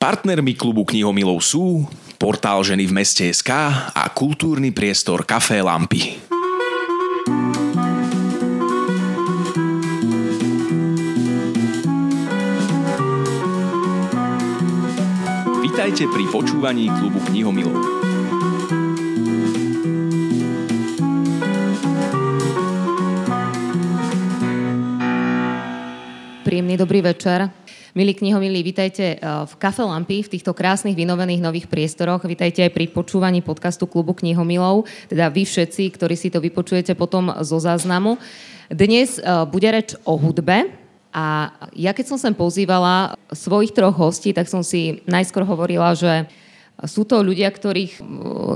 [0.00, 1.84] Partnermi klubu knihomilov sú
[2.16, 3.52] portál Ženy v meste SK
[3.92, 6.16] a kultúrny priestor Café Lampy.
[15.60, 17.76] Vítajte pri počúvaní klubu knihomilov.
[26.40, 27.59] Príjemný dobrý večer.
[27.90, 32.22] Milí knihomilí, vítajte eh, v Kafe Lampy, v týchto krásnych vynovených nových priestoroch.
[32.22, 37.34] Vítajte aj pri počúvaní podcastu Klubu knihomilov, teda vy všetci, ktorí si to vypočujete potom
[37.42, 38.14] zo záznamu.
[38.70, 40.70] Dnes eh, bude reč o hudbe,
[41.10, 46.30] a ja keď som sem pozývala svojich troch hostí, tak som si najskôr hovorila, že
[46.86, 48.04] sú to ľudia, ktorých eh,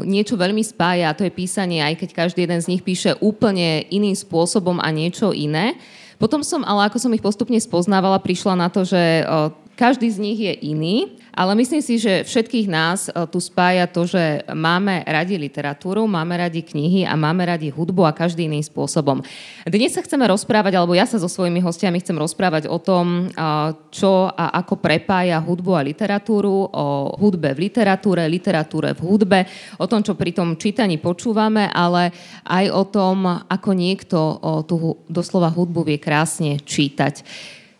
[0.07, 3.83] niečo veľmi spája, a to je písanie, aj keď každý jeden z nich píše úplne
[3.91, 5.75] iným spôsobom a niečo iné.
[6.19, 9.27] Potom som, ale ako som ich postupne spoznávala, prišla na to, že
[9.75, 14.47] každý z nich je iný, ale myslím si, že všetkých nás tu spája to, že
[14.55, 19.19] máme radi literatúru, máme radi knihy a máme radi hudbu a každý iným spôsobom.
[19.67, 23.35] Dnes sa chceme rozprávať, alebo ja sa so svojimi hostiami chcem rozprávať o tom,
[23.91, 29.43] čo a ako prepája hudbu a literatúru, o hudbe v literatúre, literatúre v hudbe,
[29.83, 32.15] o tom, čo pri tom čítaní počúvame, ale
[32.47, 34.19] aj o tom, ako niekto
[34.71, 37.27] tú doslova hudbu vie krásne čítať.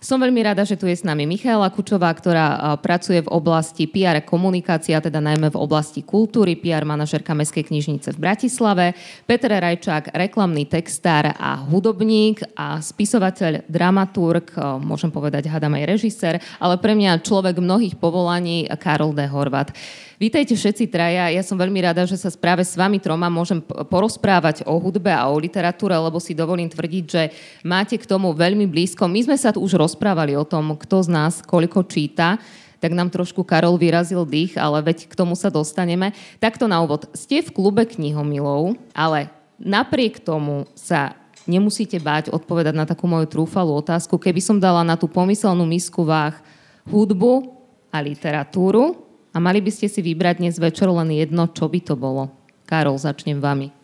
[0.05, 4.21] Som veľmi rada, že tu je s nami Michála Kučová, ktorá pracuje v oblasti PR
[4.21, 8.93] komunikácia, teda najmä v oblasti kultúry, PR manažerka Mestskej knižnice v Bratislave,
[9.25, 14.53] Peter Rajčák, reklamný textár a hudobník a spisovateľ, dramaturg,
[14.85, 19.25] môžem povedať, hádam aj režisér, ale pre mňa človek mnohých povolaní Karol D.
[19.25, 19.73] Horvat.
[20.15, 21.27] Vítajte všetci traja.
[21.27, 23.59] Ja som veľmi rada, že sa práve s vami troma môžem
[23.91, 27.35] porozprávať o hudbe a o literatúre, lebo si dovolím tvrdiť, že
[27.67, 29.11] máte k tomu veľmi blízko.
[29.11, 32.39] My sme sa tu už rozprávali o tom, kto z nás koľko číta
[32.85, 36.13] tak nám trošku Karol vyrazil dých, ale veď k tomu sa dostaneme.
[36.37, 37.09] Takto na úvod.
[37.17, 41.17] Ste v klube knihomilov, ale napriek tomu sa
[41.49, 44.21] nemusíte báť odpovedať na takú moju trúfalú otázku.
[44.21, 46.37] Keby som dala na tú pomyselnú misku váh
[46.85, 47.57] hudbu
[47.89, 49.04] a literatúru,
[49.35, 52.31] a mali by ste si vybrať dnes večer len jedno, čo by to bolo.
[52.71, 53.75] Karol, začnem vami.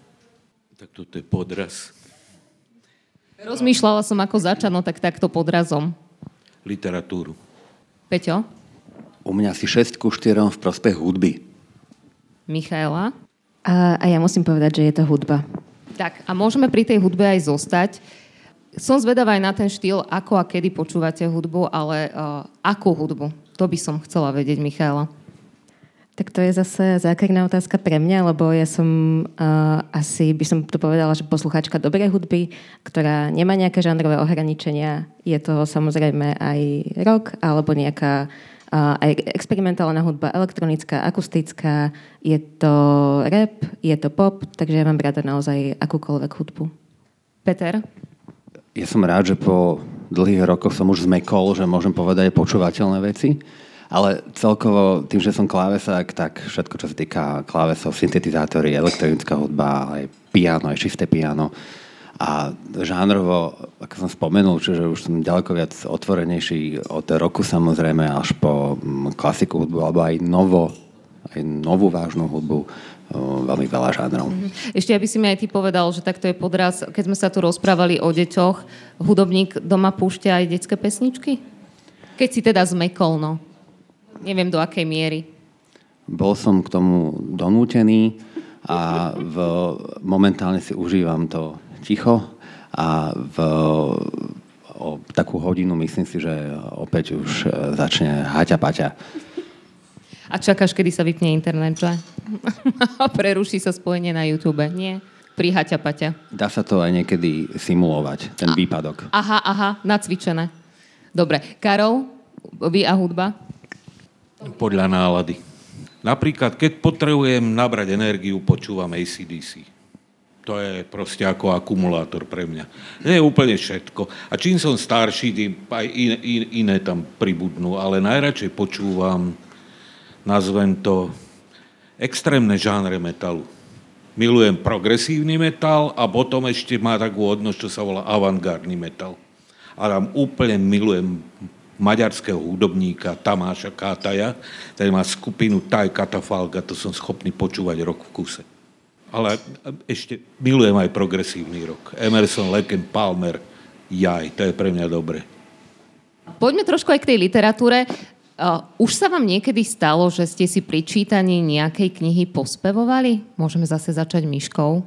[0.79, 1.91] Tak toto je podraz.
[3.43, 5.91] Rozmýšľala som, ako začať, no tak takto podrazom.
[6.63, 7.35] Literatúru.
[8.07, 8.47] Peťo?
[9.27, 11.43] U mňa si 6 ku 4 v prospech hudby.
[12.47, 13.13] Michaela?
[13.61, 15.45] A, a ja musím povedať, že je to hudba.
[16.01, 17.91] Tak, a môžeme pri tej hudbe aj zostať.
[18.79, 23.29] Som zvedavá aj na ten štýl, ako a kedy počúvate hudbu, ale uh, akú hudbu?
[23.61, 25.13] To by som chcela vedieť, Michaela.
[26.21, 30.59] Tak to je zase základná otázka pre mňa, lebo ja som uh, asi, by som
[30.69, 32.53] to povedala, že poslucháčka dobrej hudby,
[32.85, 35.09] ktorá nemá nejaké žánrové ohraničenia.
[35.25, 36.61] Je to samozrejme aj
[37.09, 41.89] rock, alebo nejaká uh, aj experimentálna hudba, elektronická, akustická.
[42.21, 42.69] Je to
[43.25, 46.69] rap, je to pop, takže ja mám rada naozaj akúkoľvek hudbu.
[47.49, 47.81] Peter?
[48.77, 49.81] Ja som rád, že po
[50.13, 53.41] dlhých rokoch som už zmekol, že môžem povedať aj počúvateľné veci.
[53.91, 59.91] Ale celkovo, tým, že som klávesák, tak všetko, čo sa týka klávesov, syntetizátory, elektronická hudba,
[59.91, 61.51] aj piano, aj čisté piano.
[62.21, 62.55] A
[62.87, 68.79] žánrovo, ako som spomenul, čiže už som ďaleko viac otvorenejší od roku samozrejme až po
[68.79, 70.71] mm, klasiku hudbu, alebo aj novo,
[71.35, 72.59] aj novú vážnu hudbu,
[73.19, 74.31] veľmi veľa žánrov.
[74.31, 74.71] Mhm.
[74.71, 77.43] Ešte aby si mi aj ty povedal, že takto je podraz, keď sme sa tu
[77.43, 78.63] rozprávali o deťoch,
[79.03, 81.43] hudobník doma púšťa aj detské pesničky?
[82.15, 83.33] Keď si teda zmekol, no.
[84.21, 85.21] Neviem do akej miery.
[86.05, 88.21] Bol som k tomu donútený
[88.69, 89.37] a v,
[90.05, 92.21] momentálne si užívam to ticho
[92.77, 93.37] a v,
[94.77, 96.33] o takú hodinu myslím si, že
[96.77, 98.89] opäť už e, začne haťa paťa.
[100.31, 101.91] A čakáš, kedy sa vypne internet, že?
[103.03, 105.03] A preruší sa spojenie na YouTube, nie?
[105.35, 106.15] Pri haťa paťa.
[106.31, 109.11] Dá sa to aj niekedy simulovať, ten a, výpadok.
[109.11, 110.47] Aha, aha, nacvičené.
[111.11, 111.59] Dobre.
[111.59, 112.07] Karol,
[112.71, 113.35] vy a hudba?
[114.41, 115.37] Podľa nálady.
[116.01, 119.69] Napríklad, keď potrebujem nabrať energiu, počúvam ACDC.
[120.49, 122.65] To je proste ako akumulátor pre mňa.
[123.05, 124.09] Nie je úplne všetko.
[124.33, 126.17] A čím som starší, tým aj iné,
[126.57, 127.77] iné tam pribudnú.
[127.77, 129.37] Ale najradšej počúvam,
[130.25, 131.13] nazvem to,
[132.01, 133.45] extrémne žánre metalu.
[134.17, 139.21] Milujem progresívny metal a potom ešte má takú odnosť, čo sa volá avantgardný metal.
[139.77, 141.21] A tam úplne milujem
[141.81, 144.37] maďarského hudobníka Tamáša Kátaja,
[144.77, 148.43] ktorý má skupinu Taj Katafalga, to som schopný počúvať rok v kuse.
[149.11, 149.41] Ale
[149.91, 151.97] ešte milujem aj progresívny rok.
[151.99, 153.43] Emerson, Leken, Palmer,
[153.91, 155.27] Jaj, to je pre mňa dobre.
[156.39, 157.91] Poďme trošku aj k tej literatúre.
[158.41, 163.27] Uh, už sa vám niekedy stalo, že ste si pri čítaní nejakej knihy pospevovali?
[163.35, 164.81] Môžeme zase začať myškou.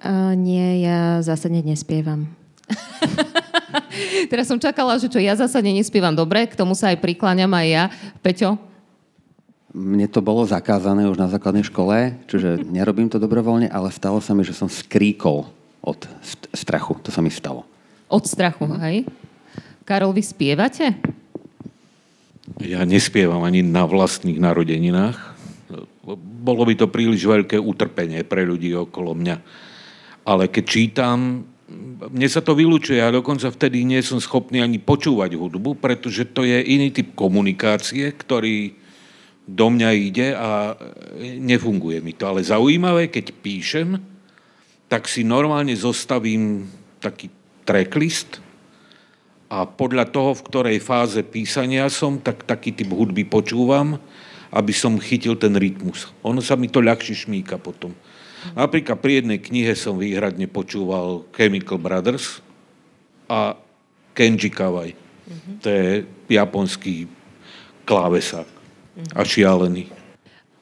[0.00, 2.30] Uh, nie, ja zásadne nespievam.
[4.32, 7.66] Teraz som čakala, že čo ja zásadne nespievam dobre, k tomu sa aj prikláňam aj
[7.66, 7.84] ja.
[8.20, 8.58] Peťo?
[9.70, 14.34] Mne to bolo zakázané už na základnej škole, čiže nerobím to dobrovoľne, ale stalo sa
[14.34, 15.46] mi, že som skríkol
[15.78, 16.00] od
[16.50, 16.98] strachu.
[17.06, 17.62] To sa mi stalo.
[18.10, 18.80] Od strachu, mm.
[18.90, 18.96] hej?
[19.86, 20.98] Karol, vy spievate?
[22.58, 25.38] Ja nespievam ani na vlastných narodeninách.
[26.42, 29.36] Bolo by to príliš veľké utrpenie pre ľudí okolo mňa.
[30.26, 31.46] Ale keď čítam,
[32.10, 36.42] mne sa to vylúčuje a dokonca vtedy nie som schopný ani počúvať hudbu, pretože to
[36.42, 38.74] je iný typ komunikácie, ktorý
[39.46, 40.74] do mňa ide a
[41.22, 42.26] nefunguje mi to.
[42.26, 43.98] Ale zaujímavé, keď píšem,
[44.90, 46.66] tak si normálne zostavím
[46.98, 47.30] taký
[47.62, 48.42] tracklist
[49.50, 53.98] a podľa toho, v ktorej fáze písania som, tak taký typ hudby počúvam,
[54.50, 56.10] aby som chytil ten rytmus.
[56.26, 57.94] Ono sa mi to ľahšie šmíka potom.
[58.56, 62.40] Napríklad pri jednej knihe som výhradne počúval Chemical Brothers
[63.30, 63.54] a
[64.16, 64.92] Kenji Kawai.
[64.92, 65.54] Mm-hmm.
[65.62, 65.88] To je
[66.30, 67.06] japonský
[67.86, 69.14] klávesák mm-hmm.
[69.14, 69.84] a šialený.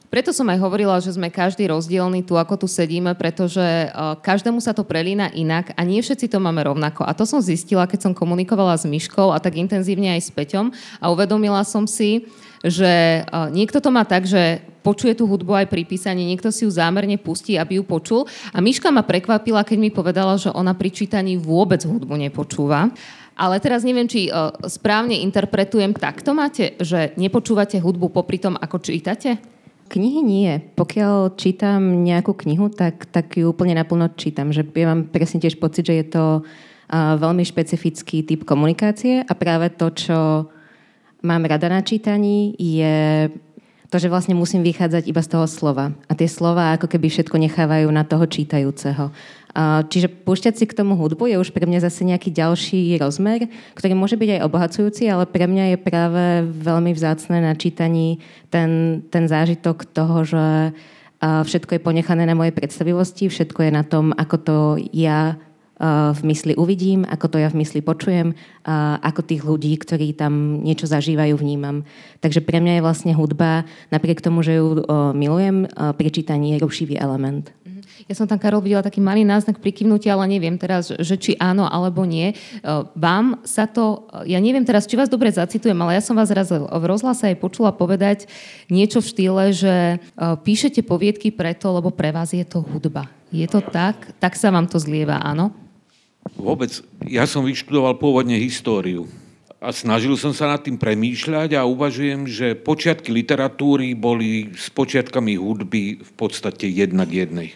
[0.09, 4.57] Preto som aj hovorila, že sme každý rozdielný tu, ako tu sedíme, pretože uh, každému
[4.57, 7.05] sa to prelína inak a nie všetci to máme rovnako.
[7.05, 10.73] A to som zistila, keď som komunikovala s Myškou a tak intenzívne aj s Peťom
[10.97, 12.25] a uvedomila som si,
[12.65, 13.23] že
[13.55, 17.21] niekto to má tak, že počuje tú hudbu aj pri písaní, niekto si ju zámerne
[17.21, 18.25] pustí, aby ju počul.
[18.51, 22.91] A Myška ma prekvapila, keď mi povedala, že ona pri čítaní vôbec hudbu nepočúva.
[23.39, 25.95] Ale teraz neviem, či uh, správne interpretujem.
[25.95, 29.39] Takto máte, že nepočúvate hudbu popri tom, ako čítate?
[29.87, 30.59] Knihy nie.
[30.75, 34.51] Pokiaľ čítam nejakú knihu, tak, tak ju úplne naplno čítam.
[34.51, 39.33] Že ja mám presne tiež pocit, že je to uh, veľmi špecifický typ komunikácie a
[39.39, 40.19] práve to, čo
[41.23, 43.29] mám rada na čítaní, je
[43.89, 45.97] to, že vlastne musím vychádzať iba z toho slova.
[46.07, 49.09] A tie slova ako keby všetko nechávajú na toho čítajúceho.
[49.89, 53.97] Čiže púšťať si k tomu hudbu je už pre mňa zase nejaký ďalší rozmer, ktorý
[53.97, 58.21] môže byť aj obohacujúci, ale pre mňa je práve veľmi vzácne na čítaní
[58.53, 60.77] ten, ten zážitok toho, že
[61.25, 64.57] všetko je ponechané na mojej predstavivosti, všetko je na tom, ako to
[64.93, 65.41] ja
[65.79, 68.35] v mysli uvidím, ako to ja v mysli počujem,
[69.01, 71.87] ako tých ľudí, ktorí tam niečo zažívajú, vnímam.
[72.19, 73.63] Takže pre mňa je vlastne hudba,
[73.95, 74.83] napriek tomu, že ju
[75.15, 77.55] milujem, pri čítaní je rušivý element.
[77.63, 78.07] Mhm.
[78.11, 81.67] Ja som tam, Karol, videla taký malý náznak prikývnutia, ale neviem teraz, že či áno
[81.67, 82.35] alebo nie.
[82.95, 86.51] Vám sa to, ja neviem teraz, či vás dobre zacitujem, ale ja som vás raz
[86.51, 88.31] v rozhlase aj počula povedať
[88.71, 89.75] niečo v štýle, že
[90.19, 93.11] píšete poviedky preto, lebo pre vás je to hudba.
[93.29, 94.15] Je to tak?
[94.23, 95.53] Tak sa vám to zlieva, áno?
[96.39, 96.71] Vôbec,
[97.07, 99.11] ja som vyštudoval pôvodne históriu
[99.59, 105.35] a snažil som sa nad tým premýšľať a uvažujem, že počiatky literatúry boli s počiatkami
[105.35, 107.49] hudby v podstate jedna k jednej.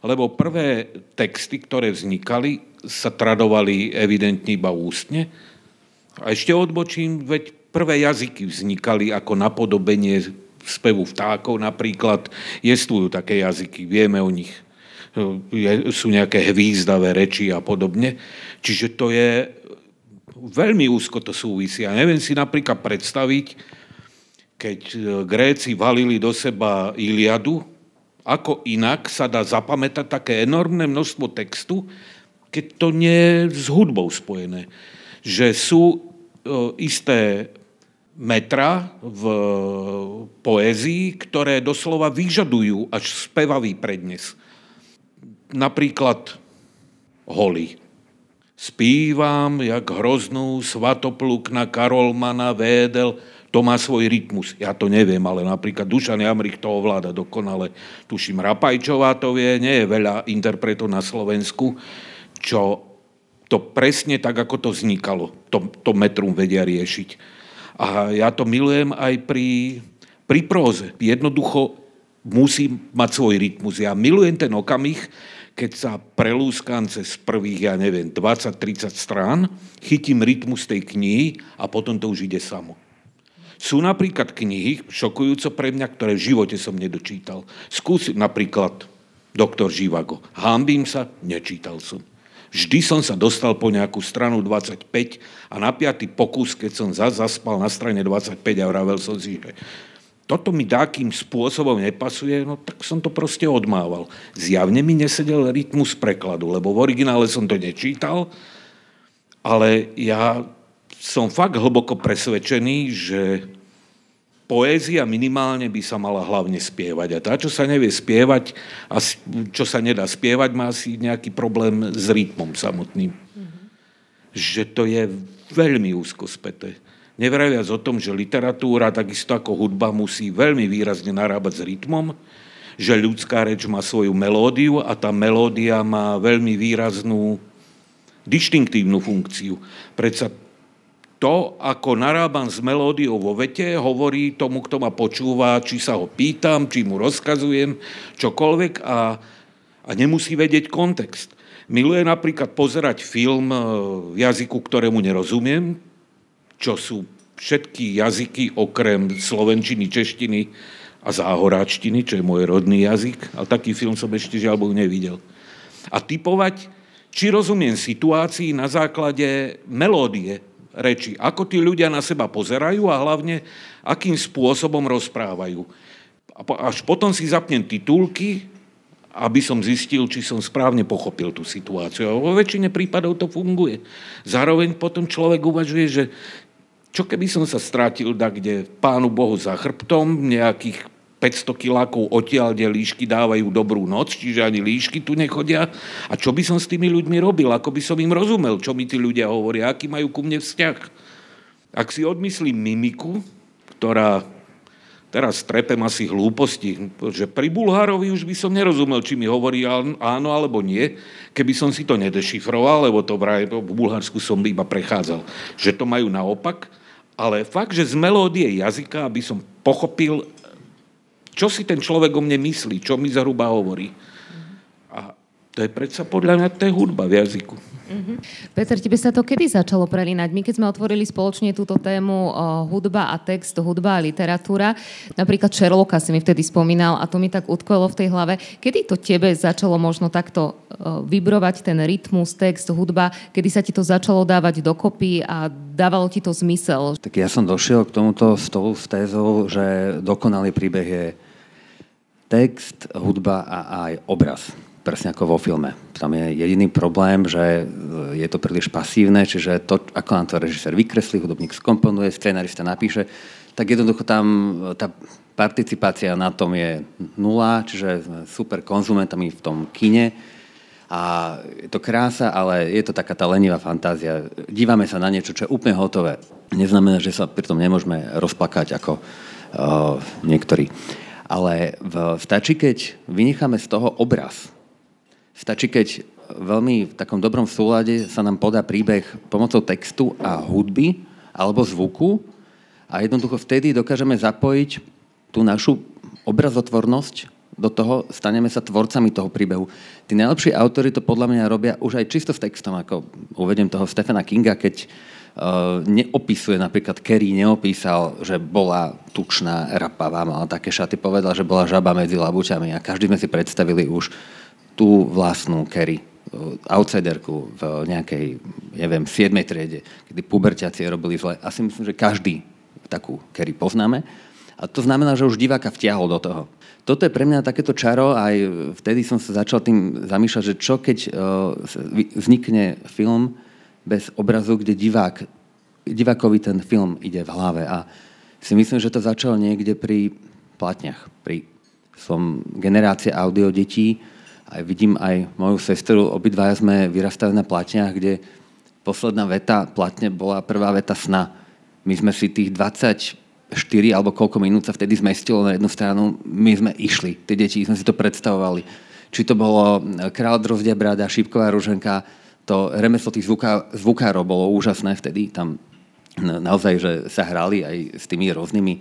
[0.00, 5.28] Lebo prvé texty, ktoré vznikali, sa tradovali evidentne iba ústne.
[6.16, 10.24] A ešte odbočím, veď prvé jazyky vznikali ako napodobenie
[10.64, 12.32] spevu vtákov napríklad.
[12.64, 14.56] Jestvujú také jazyky, vieme o nich
[15.90, 18.14] sú nejaké hvízdavé reči a podobne.
[18.62, 19.50] Čiže to je
[20.38, 21.82] veľmi úzko to súvisí.
[21.82, 23.46] Ja neviem si napríklad predstaviť,
[24.60, 27.64] keď e, Gréci valili do seba Iliadu,
[28.22, 31.88] ako inak sa dá zapamätať také enormné množstvo textu,
[32.52, 33.18] keď to nie
[33.50, 34.70] je s hudbou spojené.
[35.26, 35.98] Že sú e,
[36.78, 37.50] isté
[38.20, 39.22] metra v
[40.44, 44.36] poézii, ktoré doslova vyžadujú až spevavý prednes
[45.52, 46.36] napríklad
[47.26, 47.78] holy.
[48.60, 53.16] Spívam, jak hroznú svatopluk na Karolmana Védel,
[53.50, 54.54] to má svoj rytmus.
[54.60, 57.74] Ja to neviem, ale napríklad Dušan Jamrich to ovláda dokonale.
[58.06, 61.74] Tuším, Rapajčová to vie, nie je veľa interpretov na Slovensku,
[62.38, 62.84] čo
[63.50, 67.18] to presne tak, ako to vznikalo, to, to metrum vedia riešiť.
[67.80, 69.80] A ja to milujem aj pri,
[70.30, 70.94] pri próze.
[71.02, 71.74] Jednoducho
[72.22, 73.82] musí mať svoj rytmus.
[73.82, 75.00] Ja milujem ten okamih,
[75.60, 79.52] keď sa prelúskam cez prvých, ja neviem, 20-30 strán,
[79.84, 82.80] chytím rytmus tej knihy a potom to už ide samo.
[83.60, 87.44] Sú napríklad knihy, šokujúco pre mňa, ktoré v živote som nedočítal.
[87.68, 88.88] Skúsim napríklad
[89.36, 90.24] Doktor Živago.
[90.32, 92.00] Hámbím sa, nečítal som.
[92.50, 94.88] Vždy som sa dostal po nejakú stranu 25
[95.52, 99.52] a na piatý pokus, keď som zaspal na strane 25 a vravel som si, že
[100.30, 104.06] toto mi takým spôsobom nepasuje, no tak som to proste odmával.
[104.38, 108.30] Zjavne mi nesedel rytmus prekladu, lebo v originále som to nečítal,
[109.42, 110.46] ale ja
[111.02, 113.20] som fakt hlboko presvedčený, že
[114.46, 117.08] poézia minimálne by sa mala hlavne spievať.
[117.14, 118.54] A tá, čo sa nevie spievať
[118.86, 119.02] a
[119.50, 123.10] čo sa nedá spievať, má asi nejaký problém s rytmom samotným.
[123.10, 123.62] Mm-hmm.
[124.30, 125.02] Že to je
[125.50, 126.78] veľmi úzko späté.
[127.20, 132.16] Nevraviac o tom, že literatúra, takisto ako hudba, musí veľmi výrazne narábať s rytmom,
[132.80, 137.36] že ľudská reč má svoju melódiu a tá melódia má veľmi výraznú
[138.24, 139.60] dištinktívnu funkciu.
[139.92, 140.32] Predsa
[141.20, 146.08] to, ako narábam s melódiou vo vete, hovorí tomu, kto ma počúva, či sa ho
[146.08, 147.76] pýtam, či mu rozkazujem,
[148.16, 149.20] čokoľvek a,
[149.84, 151.36] a nemusí vedieť kontext.
[151.68, 153.58] Miluje napríklad pozerať film e,
[154.16, 155.89] v jazyku, ktorému nerozumiem,
[156.60, 157.08] čo sú
[157.40, 160.40] všetky jazyky okrem slovenčiny, češtiny
[161.00, 165.16] a záhoráčtiny, čo je môj rodný jazyk, ale taký film som ešte žiaľ nevidel.
[165.88, 166.68] A typovať,
[167.08, 170.44] či rozumiem situácii na základe melódie,
[170.76, 171.16] reči.
[171.18, 173.42] Ako tí ľudia na seba pozerajú a hlavne,
[173.82, 175.66] akým spôsobom rozprávajú.
[176.60, 178.46] Až potom si zapnem titulky,
[179.10, 182.06] aby som zistil, či som správne pochopil tú situáciu.
[182.06, 183.82] A vo väčšine prípadov to funguje.
[184.22, 186.04] Zároveň potom človek uvažuje, že
[186.90, 192.56] čo keby som sa strátil da kde pánu Bohu za chrbtom, nejakých 500 kilákov odtiaľ,
[192.56, 195.68] kde líšky dávajú dobrú noc, čiže ani líšky tu nechodia.
[196.08, 197.52] A čo by som s tými ľuďmi robil?
[197.52, 200.76] Ako by som im rozumel, čo mi tí ľudia hovoria, aký majú ku mne vzťah?
[201.76, 203.20] Ak si odmyslím mimiku,
[203.76, 204.24] ktorá
[205.12, 210.28] teraz trepem asi hlúposti, že pri Bulhárovi už by som nerozumel, či mi hovorí áno
[210.32, 210.96] alebo nie,
[211.36, 215.20] keby som si to nedešifroval, lebo to v Bulharsku som iba prechádzal,
[215.60, 216.79] že to majú naopak,
[217.20, 220.24] ale fakt, že z melódie jazyka, aby som pochopil,
[221.36, 223.92] čo si ten človek o mne myslí, čo mi zhruba hovorí.
[225.50, 227.58] To je predsa podľa mňa, to je hudba v jazyku.
[227.90, 228.22] Uh-huh.
[228.54, 230.30] Peter, tebe sa to kedy začalo prelínať?
[230.30, 232.32] My keď sme otvorili spoločne túto tému o,
[232.70, 234.78] hudba a text, hudba a literatúra,
[235.18, 238.38] napríklad Sherlocka si mi vtedy spomínal a to mi tak utkvelo v tej hlave.
[238.62, 243.74] Kedy to tebe začalo možno takto o, vybrovať ten rytmus, text, hudba, kedy sa ti
[243.74, 246.94] to začalo dávať dokopy a dávalo ti to zmysel?
[246.94, 251.06] Tak ja som došiel k tomuto stolu s tézou, že dokonalý príbeh je
[252.30, 253.58] text, hudba a
[253.90, 254.54] aj obraz
[254.90, 255.70] presne ako vo filme.
[255.94, 257.62] Tam je jediný problém, že
[258.18, 263.06] je to príliš pasívne, čiže to, ako nám to režisér vykreslí, hudobník skomponuje, scenarista napíše,
[263.54, 264.26] tak jednoducho tam
[264.74, 264.90] tá
[265.38, 266.82] participácia na tom je
[267.14, 270.10] nula, čiže sme super konzumentami v tom kine
[270.90, 274.26] a je to krása, ale je to taká tá lenivá fantázia.
[274.50, 276.18] Dívame sa na niečo, čo je úplne hotové.
[276.50, 280.66] Neznamená, že sa pri tom nemôžeme rozplakať ako uh, niektorí.
[281.30, 284.50] Ale v, stačí, keď vynecháme z toho obraz,
[285.40, 286.04] Stačí, keď
[286.36, 291.00] veľmi v takom dobrom súlade sa nám podá príbeh pomocou textu a hudby
[291.32, 292.20] alebo zvuku
[292.84, 294.84] a jednoducho vtedy dokážeme zapojiť
[295.32, 295.80] tú našu
[296.28, 299.64] obrazotvornosť do toho, staneme sa tvorcami toho príbehu.
[300.04, 303.04] Tí najlepší autory to podľa mňa robia už aj čisto s textom, ako
[303.40, 310.48] uvedem toho Stephena Kinga, keď uh, neopisuje napríklad, Kerry neopísal, že bola tučná, rapavá, mala
[310.48, 314.08] také šaty, povedal, že bola žaba medzi labuťami a každý sme si predstavili už
[314.80, 316.00] tú vlastnú Kerry,
[316.64, 318.40] outsiderku v nejakej,
[318.72, 319.28] neviem, 7.
[319.44, 321.36] triede, kedy puberťaci robili zle.
[321.44, 322.40] Asi myslím, že každý
[322.88, 324.00] takú Kerry poznáme.
[324.56, 326.42] A to znamená, že už diváka vtiahol do toho.
[326.88, 328.34] Toto je pre mňa takéto čaro, aj
[328.80, 331.12] vtedy som sa začal tým zamýšľať, že čo keď
[332.16, 333.36] vznikne film
[333.84, 335.28] bez obrazu, kde divák,
[335.84, 337.62] divákovi ten film ide v hlave.
[337.68, 337.84] A
[338.40, 340.12] si myslím, že to začalo niekde pri
[340.56, 341.08] platniach.
[341.20, 341.44] Pri,
[341.96, 344.00] som generácia audio detí,
[344.50, 348.18] aj vidím aj moju sestru, obidvaja sme vyrastali na platniach, kde
[348.82, 351.30] posledná veta platne bola prvá veta sna.
[351.86, 353.14] My sme si tých 24
[353.94, 357.78] alebo koľko minút sa vtedy zmestilo na jednu stranu, my sme išli, tie deti sme
[357.78, 358.66] si to predstavovali.
[359.10, 359.82] Či to bolo
[360.14, 362.02] Král drozdia brada, Šípková ruženka,
[362.46, 365.58] to remeslo tých zvuká, zvukárov bolo úžasné vtedy, tam
[366.18, 368.74] naozaj, že sa hrali aj s tými rôznymi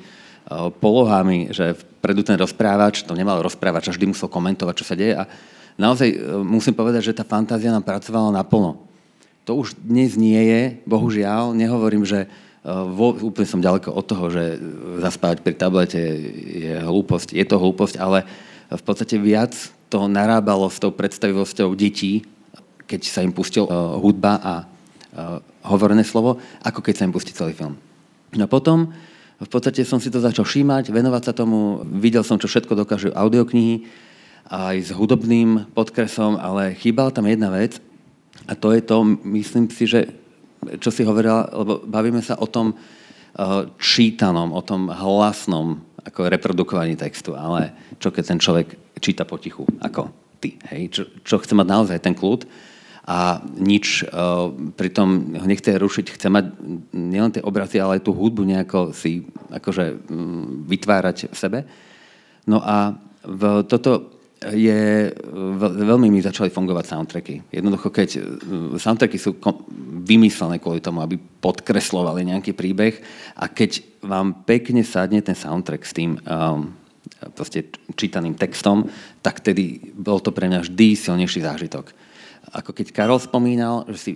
[0.81, 5.29] polohami, že predu ten rozprávač, to nemal rozprávač, vždy musel komentovať, čo sa deje a
[5.79, 8.83] naozaj e, musím povedať, že tá fantázia nám pracovala naplno.
[9.47, 12.27] To už dnes nie je, bohužiaľ, nehovorím, že e,
[12.67, 14.43] vo, úplne som ďaleko od toho, že
[14.99, 16.01] zaspávať pri tablete
[16.45, 17.31] je hlúposť.
[17.33, 18.27] Je to hlúposť, ale
[18.69, 19.55] v podstate viac
[19.89, 22.21] to narábalo s tou predstavivosťou detí,
[22.85, 27.33] keď sa im pustil uh, hudba a uh, hovorené slovo, ako keď sa im pustí
[27.33, 27.73] celý film.
[28.37, 28.93] No potom
[29.41, 33.09] v podstate som si to začal všímať, venovať sa tomu, videl som, čo všetko dokážu
[33.15, 33.89] audioknihy,
[34.49, 37.77] aj s hudobným podkresom, ale chýbala tam jedna vec
[38.49, 38.97] a to je to,
[39.29, 40.09] myslím si, že
[40.81, 46.97] čo si hovorila, lebo bavíme sa o tom uh, čítanom, o tom hlasnom ako reprodukovaní
[46.97, 50.09] textu, ale čo keď ten človek číta potichu, ako
[50.41, 52.49] ty, hej, čo, čo chce mať naozaj ten kľud
[53.05, 56.45] a nič uh, pritom ho nechce rušiť, chce mať
[56.93, 60.09] nielen tie obrazy, ale aj tú hudbu nejako si akože
[60.65, 61.59] vytvárať v sebe.
[62.49, 65.11] No a v, toto je,
[65.83, 67.35] veľmi mi začali fungovať soundtracky.
[67.51, 68.21] Jednoducho, keď e,
[68.79, 69.35] soundtracky sú
[70.07, 73.03] vymyslené kvôli tomu, aby podkreslovali nejaký príbeh
[73.35, 76.71] a keď vám pekne sadne ten soundtrack s tým um,
[77.35, 77.67] proste
[77.99, 78.87] čítaným textom,
[79.19, 81.91] tak tedy bol to pre mňa vždy silnejší zážitok.
[82.55, 84.11] Ako keď Karol spomínal, že si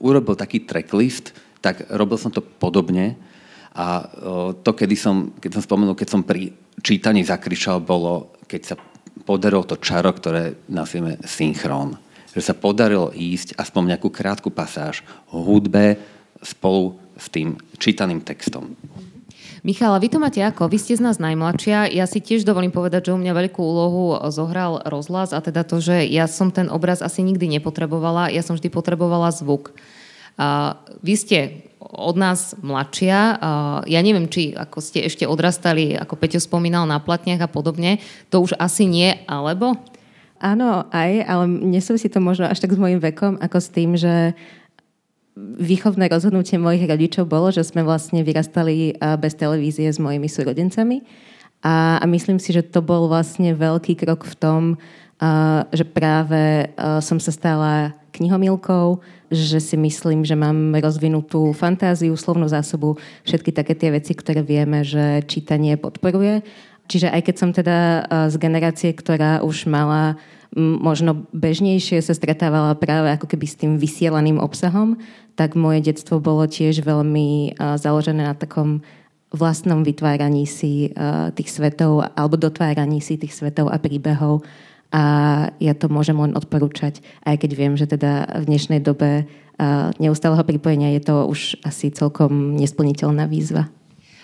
[0.00, 3.14] urobil taký tracklist, tak robil som to podobne
[3.76, 4.08] a
[4.66, 6.50] to, kedy som, keď som spomenul, keď som pri
[6.82, 8.74] čítaní zakričal, bolo, keď sa
[9.30, 11.94] podarilo to čaro, ktoré nazvime synchron.
[12.34, 16.02] Že sa podarilo ísť aspoň nejakú krátku pasáž hudbe
[16.42, 18.74] spolu s tým čítaným textom.
[19.62, 20.72] Michala, vy to máte ako?
[20.72, 21.92] Vy ste z nás najmladšia.
[21.92, 25.78] Ja si tiež dovolím povedať, že u mňa veľkú úlohu zohral rozhlas a teda to,
[25.84, 29.76] že ja som ten obraz asi nikdy nepotrebovala, ja som vždy potrebovala zvuk.
[30.40, 31.38] Uh, vy ste
[31.80, 33.40] od nás mladšia.
[33.88, 38.04] Ja neviem, či ako ste ešte odrastali, ako Peťo spomínal, na platniach a podobne.
[38.28, 39.80] To už asi nie, alebo?
[40.40, 44.36] Áno, aj, ale nesúvisí to možno až tak s môjim vekom, ako s tým, že
[45.40, 51.00] výchovné rozhodnutie mojich rodičov bolo, že sme vlastne vyrastali bez televízie s mojimi súrodencami.
[51.64, 54.62] A, a myslím si, že to bol vlastne veľký krok v tom,
[55.72, 56.72] že práve
[57.04, 63.78] som sa stala knihomilkou, že si myslím, že mám rozvinutú fantáziu, slovnú zásobu, všetky také
[63.78, 66.42] tie veci, ktoré vieme, že čítanie podporuje.
[66.90, 67.78] Čiže aj keď som teda
[68.26, 70.18] z generácie, ktorá už mala
[70.58, 74.98] možno bežnejšie sa stretávala práve ako keby s tým vysielaným obsahom,
[75.38, 78.82] tak moje detstvo bolo tiež veľmi založené na takom
[79.30, 80.90] vlastnom vytváraní si
[81.38, 84.42] tých svetov alebo dotváraní si tých svetov a príbehov
[84.90, 85.02] a
[85.62, 89.30] ja to môžem len odporúčať, aj keď viem, že teda v dnešnej dobe
[90.02, 93.70] neustáleho pripojenia je to už asi celkom nesplniteľná výzva.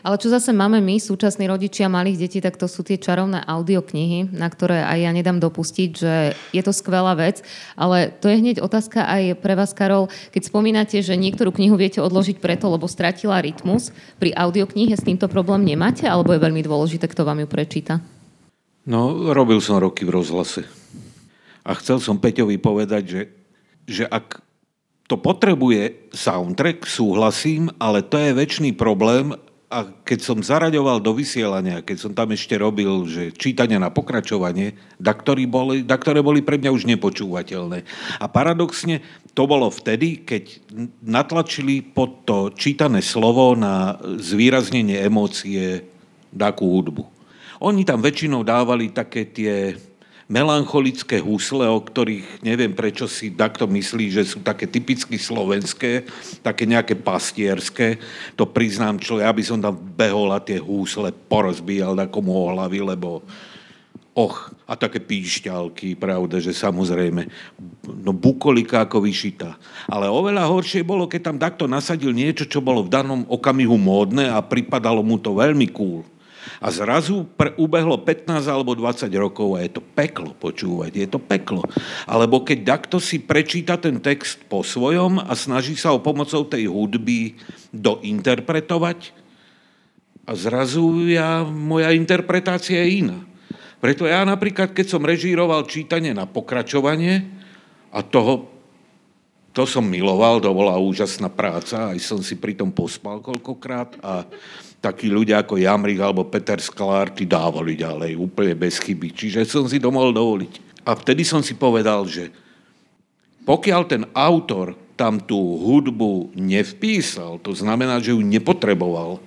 [0.06, 4.38] Ale čo zase máme my, súčasní rodičia malých detí, tak to sú tie čarovné audioknihy,
[4.38, 7.42] na ktoré aj ja nedám dopustiť, že je to skvelá vec.
[7.74, 10.06] Ale to je hneď otázka aj pre vás, Karol.
[10.30, 13.90] Keď spomínate, že niektorú knihu viete odložiť preto, lebo stratila rytmus,
[14.22, 17.98] pri audioknihe s týmto problém nemáte, alebo je veľmi dôležité, kto vám ju prečíta?
[18.86, 20.62] No, robil som roky v rozhlase.
[21.66, 23.22] A chcel som Peťovi povedať, že,
[23.90, 24.38] že ak
[25.10, 29.34] to potrebuje soundtrack, súhlasím, ale to je väčší problém,
[29.66, 34.78] a keď som zaraďoval do vysielania, keď som tam ešte robil, že čítania na pokračovanie,
[34.94, 35.10] da,
[35.50, 37.82] boli, da ktoré boli pre mňa už nepočúvateľné.
[38.22, 39.02] A paradoxne
[39.34, 40.62] to bolo vtedy, keď
[41.02, 45.82] natlačili pod to čítané slovo na zvýraznenie emócie
[46.30, 47.15] takú hudbu.
[47.60, 49.76] Oni tam väčšinou dávali také tie
[50.26, 56.02] melancholické husle, o ktorých neviem prečo si takto myslí, že sú také typicky slovenské,
[56.42, 58.02] také nejaké pastierské.
[58.34, 62.82] To priznám, čo ja by som tam behol a tie húsle porozbíjal na komu hlavy,
[62.82, 63.22] lebo
[64.16, 67.28] och, a také píšťalky, pravda, že samozrejme,
[68.00, 69.60] no bukolika ako vyšitá.
[69.86, 74.32] Ale oveľa horšie bolo, keď tam takto nasadil niečo, čo bolo v danom okamihu módne
[74.32, 76.00] a pripadalo mu to veľmi cool.
[76.62, 81.20] A zrazu pre, ubehlo 15 alebo 20 rokov a je to peklo počúvať, je to
[81.20, 81.62] peklo.
[82.08, 86.66] Alebo keď takto si prečíta ten text po svojom a snaží sa ho pomocou tej
[86.66, 87.36] hudby
[87.70, 89.12] dointerpretovať
[90.26, 93.18] a zrazu ja, moja interpretácia je iná.
[93.78, 97.28] Preto ja napríklad, keď som režíroval čítanie na pokračovanie
[97.94, 98.55] a toho
[99.56, 104.28] to som miloval, to bola úžasná práca, aj som si pri tom pospal koľkokrát a
[104.84, 109.16] takí ľudia ako Jamrik alebo Peter Sklár, tí dávali ďalej úplne bez chyby.
[109.16, 110.84] Čiže som si to mohol dovoliť.
[110.84, 112.28] A vtedy som si povedal, že
[113.48, 119.24] pokiaľ ten autor tam tú hudbu nevpísal, to znamená, že ju nepotreboval,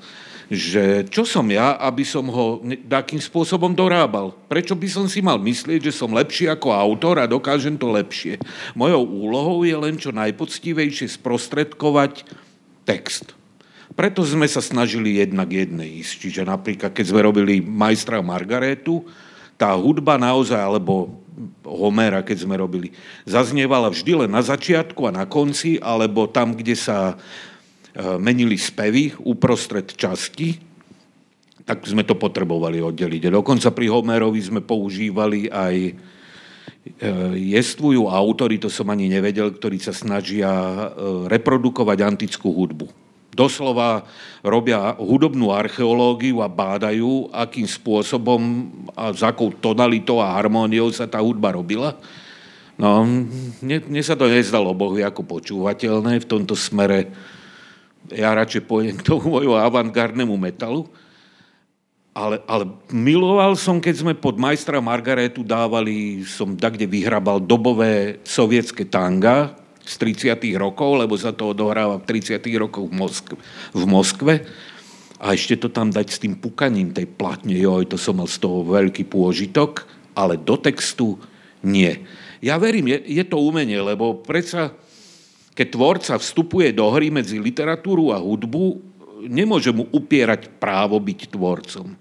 [0.49, 2.57] že čo som ja, aby som ho
[2.89, 4.33] takým spôsobom dorábal?
[4.49, 8.41] Prečo by som si mal myslieť, že som lepší ako autor a dokážem to lepšie?
[8.73, 12.25] Mojou úlohou je len čo najpoctivejšie sprostredkovať
[12.81, 13.37] text.
[13.93, 16.13] Preto sme sa snažili jednak jednej ísť.
[16.25, 19.05] Čiže napríklad, keď sme robili Majstra Margaretu,
[19.53, 21.19] tá hudba naozaj, alebo
[21.61, 22.89] Homera, keď sme robili,
[23.23, 27.19] zaznievala vždy len na začiatku a na konci, alebo tam, kde sa
[27.97, 30.55] menili spevy uprostred časti,
[31.65, 33.33] tak sme to potrebovali oddeliť.
[33.33, 35.75] Dokonca pri Homerovi sme používali aj
[37.35, 40.85] jestvujú autory, to som ani nevedel, ktorí sa snažia e,
[41.29, 42.87] reprodukovať antickú hudbu.
[43.29, 44.03] Doslova
[44.41, 48.41] robia hudobnú archeológiu a bádajú, akým spôsobom
[48.97, 51.95] a s akou tonalitou a harmóniou sa tá hudba robila.
[52.79, 57.11] No, mne, mne sa to nezdalo bohu ako počúvateľné v tomto smere.
[58.09, 60.87] Ja radšej pôjdem k tomu môjho avantgardnému metalu.
[62.15, 68.19] Ale, ale miloval som, keď sme pod majstra Margaretu dávali, som tak, kde vyhrabal dobové
[68.25, 69.93] sovietské tanga z
[70.27, 70.35] 30.
[70.57, 72.41] rokov, lebo sa to odohráva v 30.
[72.59, 73.37] rokoch v Moskve.
[73.71, 74.33] V Moskve.
[75.19, 78.39] A ešte to tam dať s tým pukaním tej platne, joj, to som mal z
[78.39, 79.83] toho veľký pôžitok,
[80.15, 81.19] ale do textu
[81.59, 82.07] nie.
[82.39, 84.71] Ja verím, je, je to umenie, lebo predsa,
[85.59, 88.79] keď tvorca vstupuje do hry medzi literatúru a hudbu,
[89.27, 91.99] nemôže mu upierať právo byť tvorcom.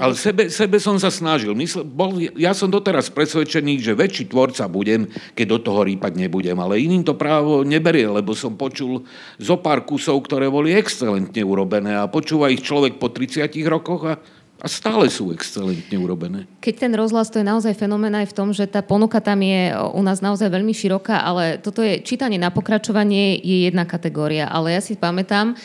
[0.00, 1.52] Ale sebe, sebe som sa snažil.
[1.52, 5.04] Mysl, bol, ja som doteraz presvedčený, že väčší tvorca budem,
[5.36, 6.56] keď do toho rýpať nebudem.
[6.56, 9.04] Ale iným to právo neberie, lebo som počul
[9.36, 14.16] zo pár kusov, ktoré boli excelentne urobené a počúva ich človek po 30 rokoch a,
[14.60, 16.44] a stále sú excelentne urobené.
[16.60, 19.72] Keď ten rozhlas, to je naozaj fenomén aj v tom, že tá ponuka tam je
[19.72, 24.52] u nás naozaj veľmi široká, ale toto je čítanie na pokračovanie je jedna kategória.
[24.52, 25.56] Ale ja si pamätám,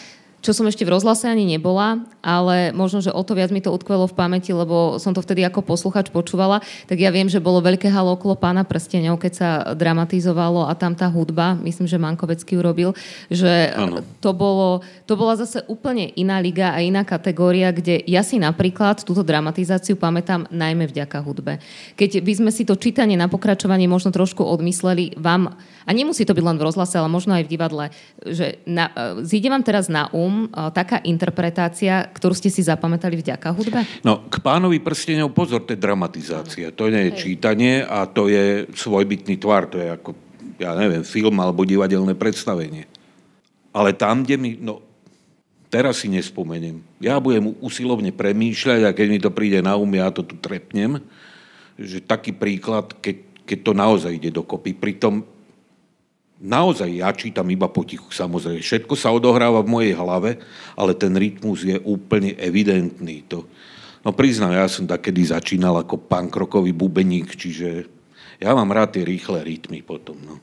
[0.45, 3.73] čo som ešte v rozhlase ani nebola, ale možno, že o to viac mi to
[3.73, 7.65] utkvelo v pamäti, lebo som to vtedy ako posluchač počúvala, tak ja viem, že bolo
[7.65, 12.61] veľké halo okolo pána prstenov, keď sa dramatizovalo a tam tá hudba, myslím, že Mankovecký
[12.61, 12.93] urobil,
[13.33, 13.73] že
[14.21, 19.01] to, bolo, to bola zase úplne iná liga a iná kategória, kde ja si napríklad
[19.01, 21.57] túto dramatizáciu pamätám najmä vďaka hudbe.
[21.97, 26.37] Keď by sme si to čítanie na pokračovanie možno trošku odmysleli, vám, a nemusí to
[26.37, 27.85] byť len v rozhlase, ale možno aj v divadle,
[28.21, 28.93] že na,
[29.25, 30.34] zíde vám teraz na um,
[30.71, 33.81] taká interpretácia, ktorú ste si zapamätali vďaka hudbe?
[34.03, 36.71] No, k pánovi prstenov pozor, to je dramatizácia.
[36.75, 37.19] To nie je Hej.
[37.21, 39.67] čítanie a to je svojbytný tvar.
[39.71, 40.11] To je ako,
[40.59, 42.87] ja neviem, film alebo divadelné predstavenie.
[43.75, 44.49] Ale tam, kde mi...
[44.55, 44.79] No,
[45.67, 46.79] teraz si nespomeniem.
[47.03, 51.03] Ja budem usilovne premýšľať a keď mi to príde na um, ja to tu trepnem,
[51.75, 54.71] že taký príklad, keď, keď to naozaj ide dokopy.
[54.71, 55.34] Pritom
[56.39, 58.59] naozaj ja čítam iba potichu, samozrejme.
[58.59, 60.41] Všetko sa odohráva v mojej hlave,
[60.75, 63.23] ale ten rytmus je úplne evidentný.
[63.31, 63.47] To,
[64.03, 67.87] no priznám, ja som takedy začínal ako pankrokový bubeník, čiže
[68.39, 70.19] ja mám rád tie rýchle rytmy potom.
[70.23, 70.35] No.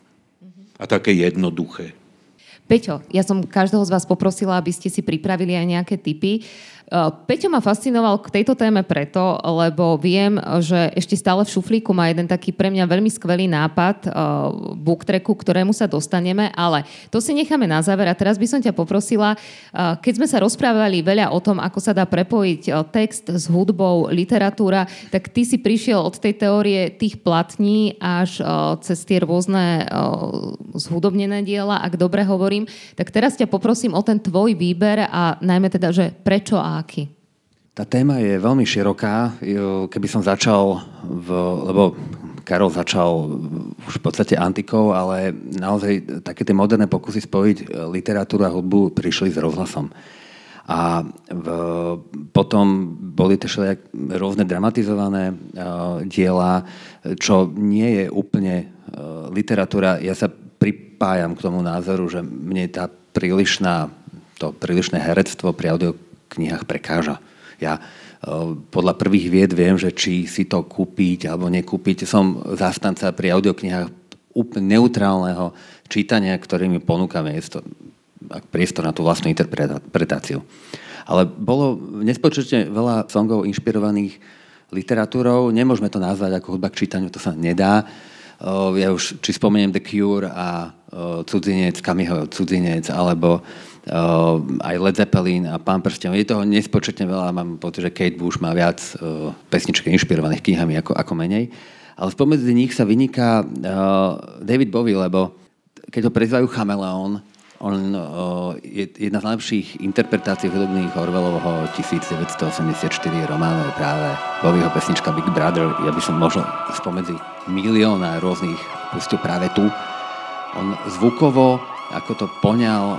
[0.80, 1.92] A také jednoduché.
[2.72, 6.40] Peťo, ja som každého z vás poprosila, aby ste si pripravili aj nejaké typy.
[6.40, 6.44] Eh,
[7.24, 12.12] Peťo ma fascinoval k tejto téme preto, lebo viem, že ešte stále v šuflíku má
[12.12, 14.12] jeden taký pre mňa veľmi skvelý nápad uh,
[14.76, 18.76] booktracku, ktorému sa dostaneme, ale to si necháme na záver a teraz by som ťa
[18.76, 23.48] poprosila, uh, keď sme sa rozprávali veľa o tom, ako sa dá prepojiť text s
[23.48, 28.44] hudbou, literatúra, tak ty si prišiel od tej teórie tých platní až
[28.84, 29.88] cez tie rôzne
[30.76, 32.68] zhudobnené diela, ak dobre hovorím,
[33.00, 37.06] tak teraz ťa poprosím o ten tvoj výber a najmä teda, že prečo a aký?
[37.72, 39.40] Tá téma je veľmi široká.
[39.88, 40.76] Keby som začal,
[41.08, 41.28] v,
[41.72, 41.96] lebo
[42.44, 43.32] Karol začal
[43.88, 48.92] už v podstate antikou, ale naozaj také tie moderné pokusy spojiť e, literatúru a hudbu
[48.92, 49.88] prišli s rozhlasom.
[50.68, 51.00] A
[51.32, 51.46] v,
[52.34, 53.48] potom boli tie
[54.14, 56.62] rôzne dramatizované uh, diela,
[57.18, 59.98] čo nie je úplne uh, literatúra.
[59.98, 63.90] Ja sa pripájam k tomu názoru, že mne tá prílišná,
[64.38, 65.92] to prílišné herectvo pri audio
[66.32, 67.20] knihách prekáža.
[67.62, 67.80] Ja e,
[68.72, 72.08] podľa prvých vied viem, že či si to kúpiť alebo nekúpiť.
[72.08, 73.88] Som zástanca pri audioknihách
[74.34, 75.52] úplne neutrálneho
[75.86, 77.60] čítania, ktorými ponúkame to
[78.48, 80.40] priestor na tú vlastnú interpretáciu.
[81.04, 84.22] Ale bolo nespočetne veľa songov inšpirovaných
[84.72, 85.50] literatúrou.
[85.50, 87.82] Nemôžeme to nazvať ako hudba k čítaniu, to sa nedá.
[87.82, 87.84] E,
[88.80, 93.44] ja už, či spomeniem The Cure a e, Cudzinec, Kamiho Cudzinec, alebo
[94.62, 96.14] aj Led Zeppelin a Pán prstenov.
[96.14, 100.78] Je toho nespočetne veľa, mám pocit, že Kate Bush má viac uh, pesniček inšpirovaných knihami
[100.78, 101.50] ako, ako menej.
[101.98, 105.34] Ale spomedzi nich sa vyniká uh, David Bowie, lebo
[105.90, 107.20] keď ho prezvajú chameleón,
[107.62, 107.94] on
[108.66, 112.90] je jedna z najlepších interpretácií hudobných Orwellovho 1984
[113.30, 114.08] románu je práve
[114.42, 115.70] Bowieho pesnička Big Brother.
[115.86, 116.42] Ja by som možno
[116.74, 117.14] spomedzi
[117.46, 118.58] milióna rôznych
[118.90, 119.62] pustil práve tu.
[120.58, 121.62] On zvukovo,
[121.94, 122.98] ako to poňal,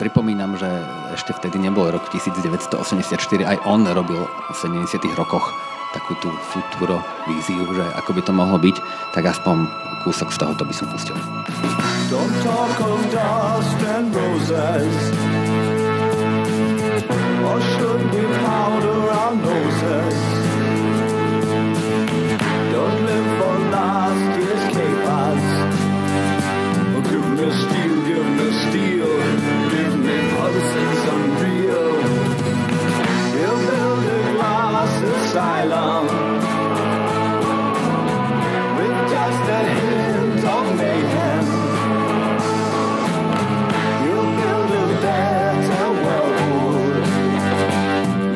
[0.00, 0.68] Pripomínam, že
[1.12, 2.76] ešte vtedy nebol rok 1984,
[3.44, 4.88] aj on robil v 70.
[5.14, 5.52] rokoch
[5.92, 8.76] takú tú futuro víziu, že ako by to mohlo byť,
[9.12, 9.68] tak aspoň
[10.02, 11.16] kúsok z tohoto by som pustil.
[12.12, 14.96] Don't talk of dust and roses
[17.40, 20.16] Or should we powder our noses
[22.68, 25.46] Don't live for last year's capers
[26.92, 27.81] Forgiveness
[35.42, 36.06] asylum
[38.78, 41.46] with just a hint of mayhem.
[44.06, 47.06] You'll build a better world.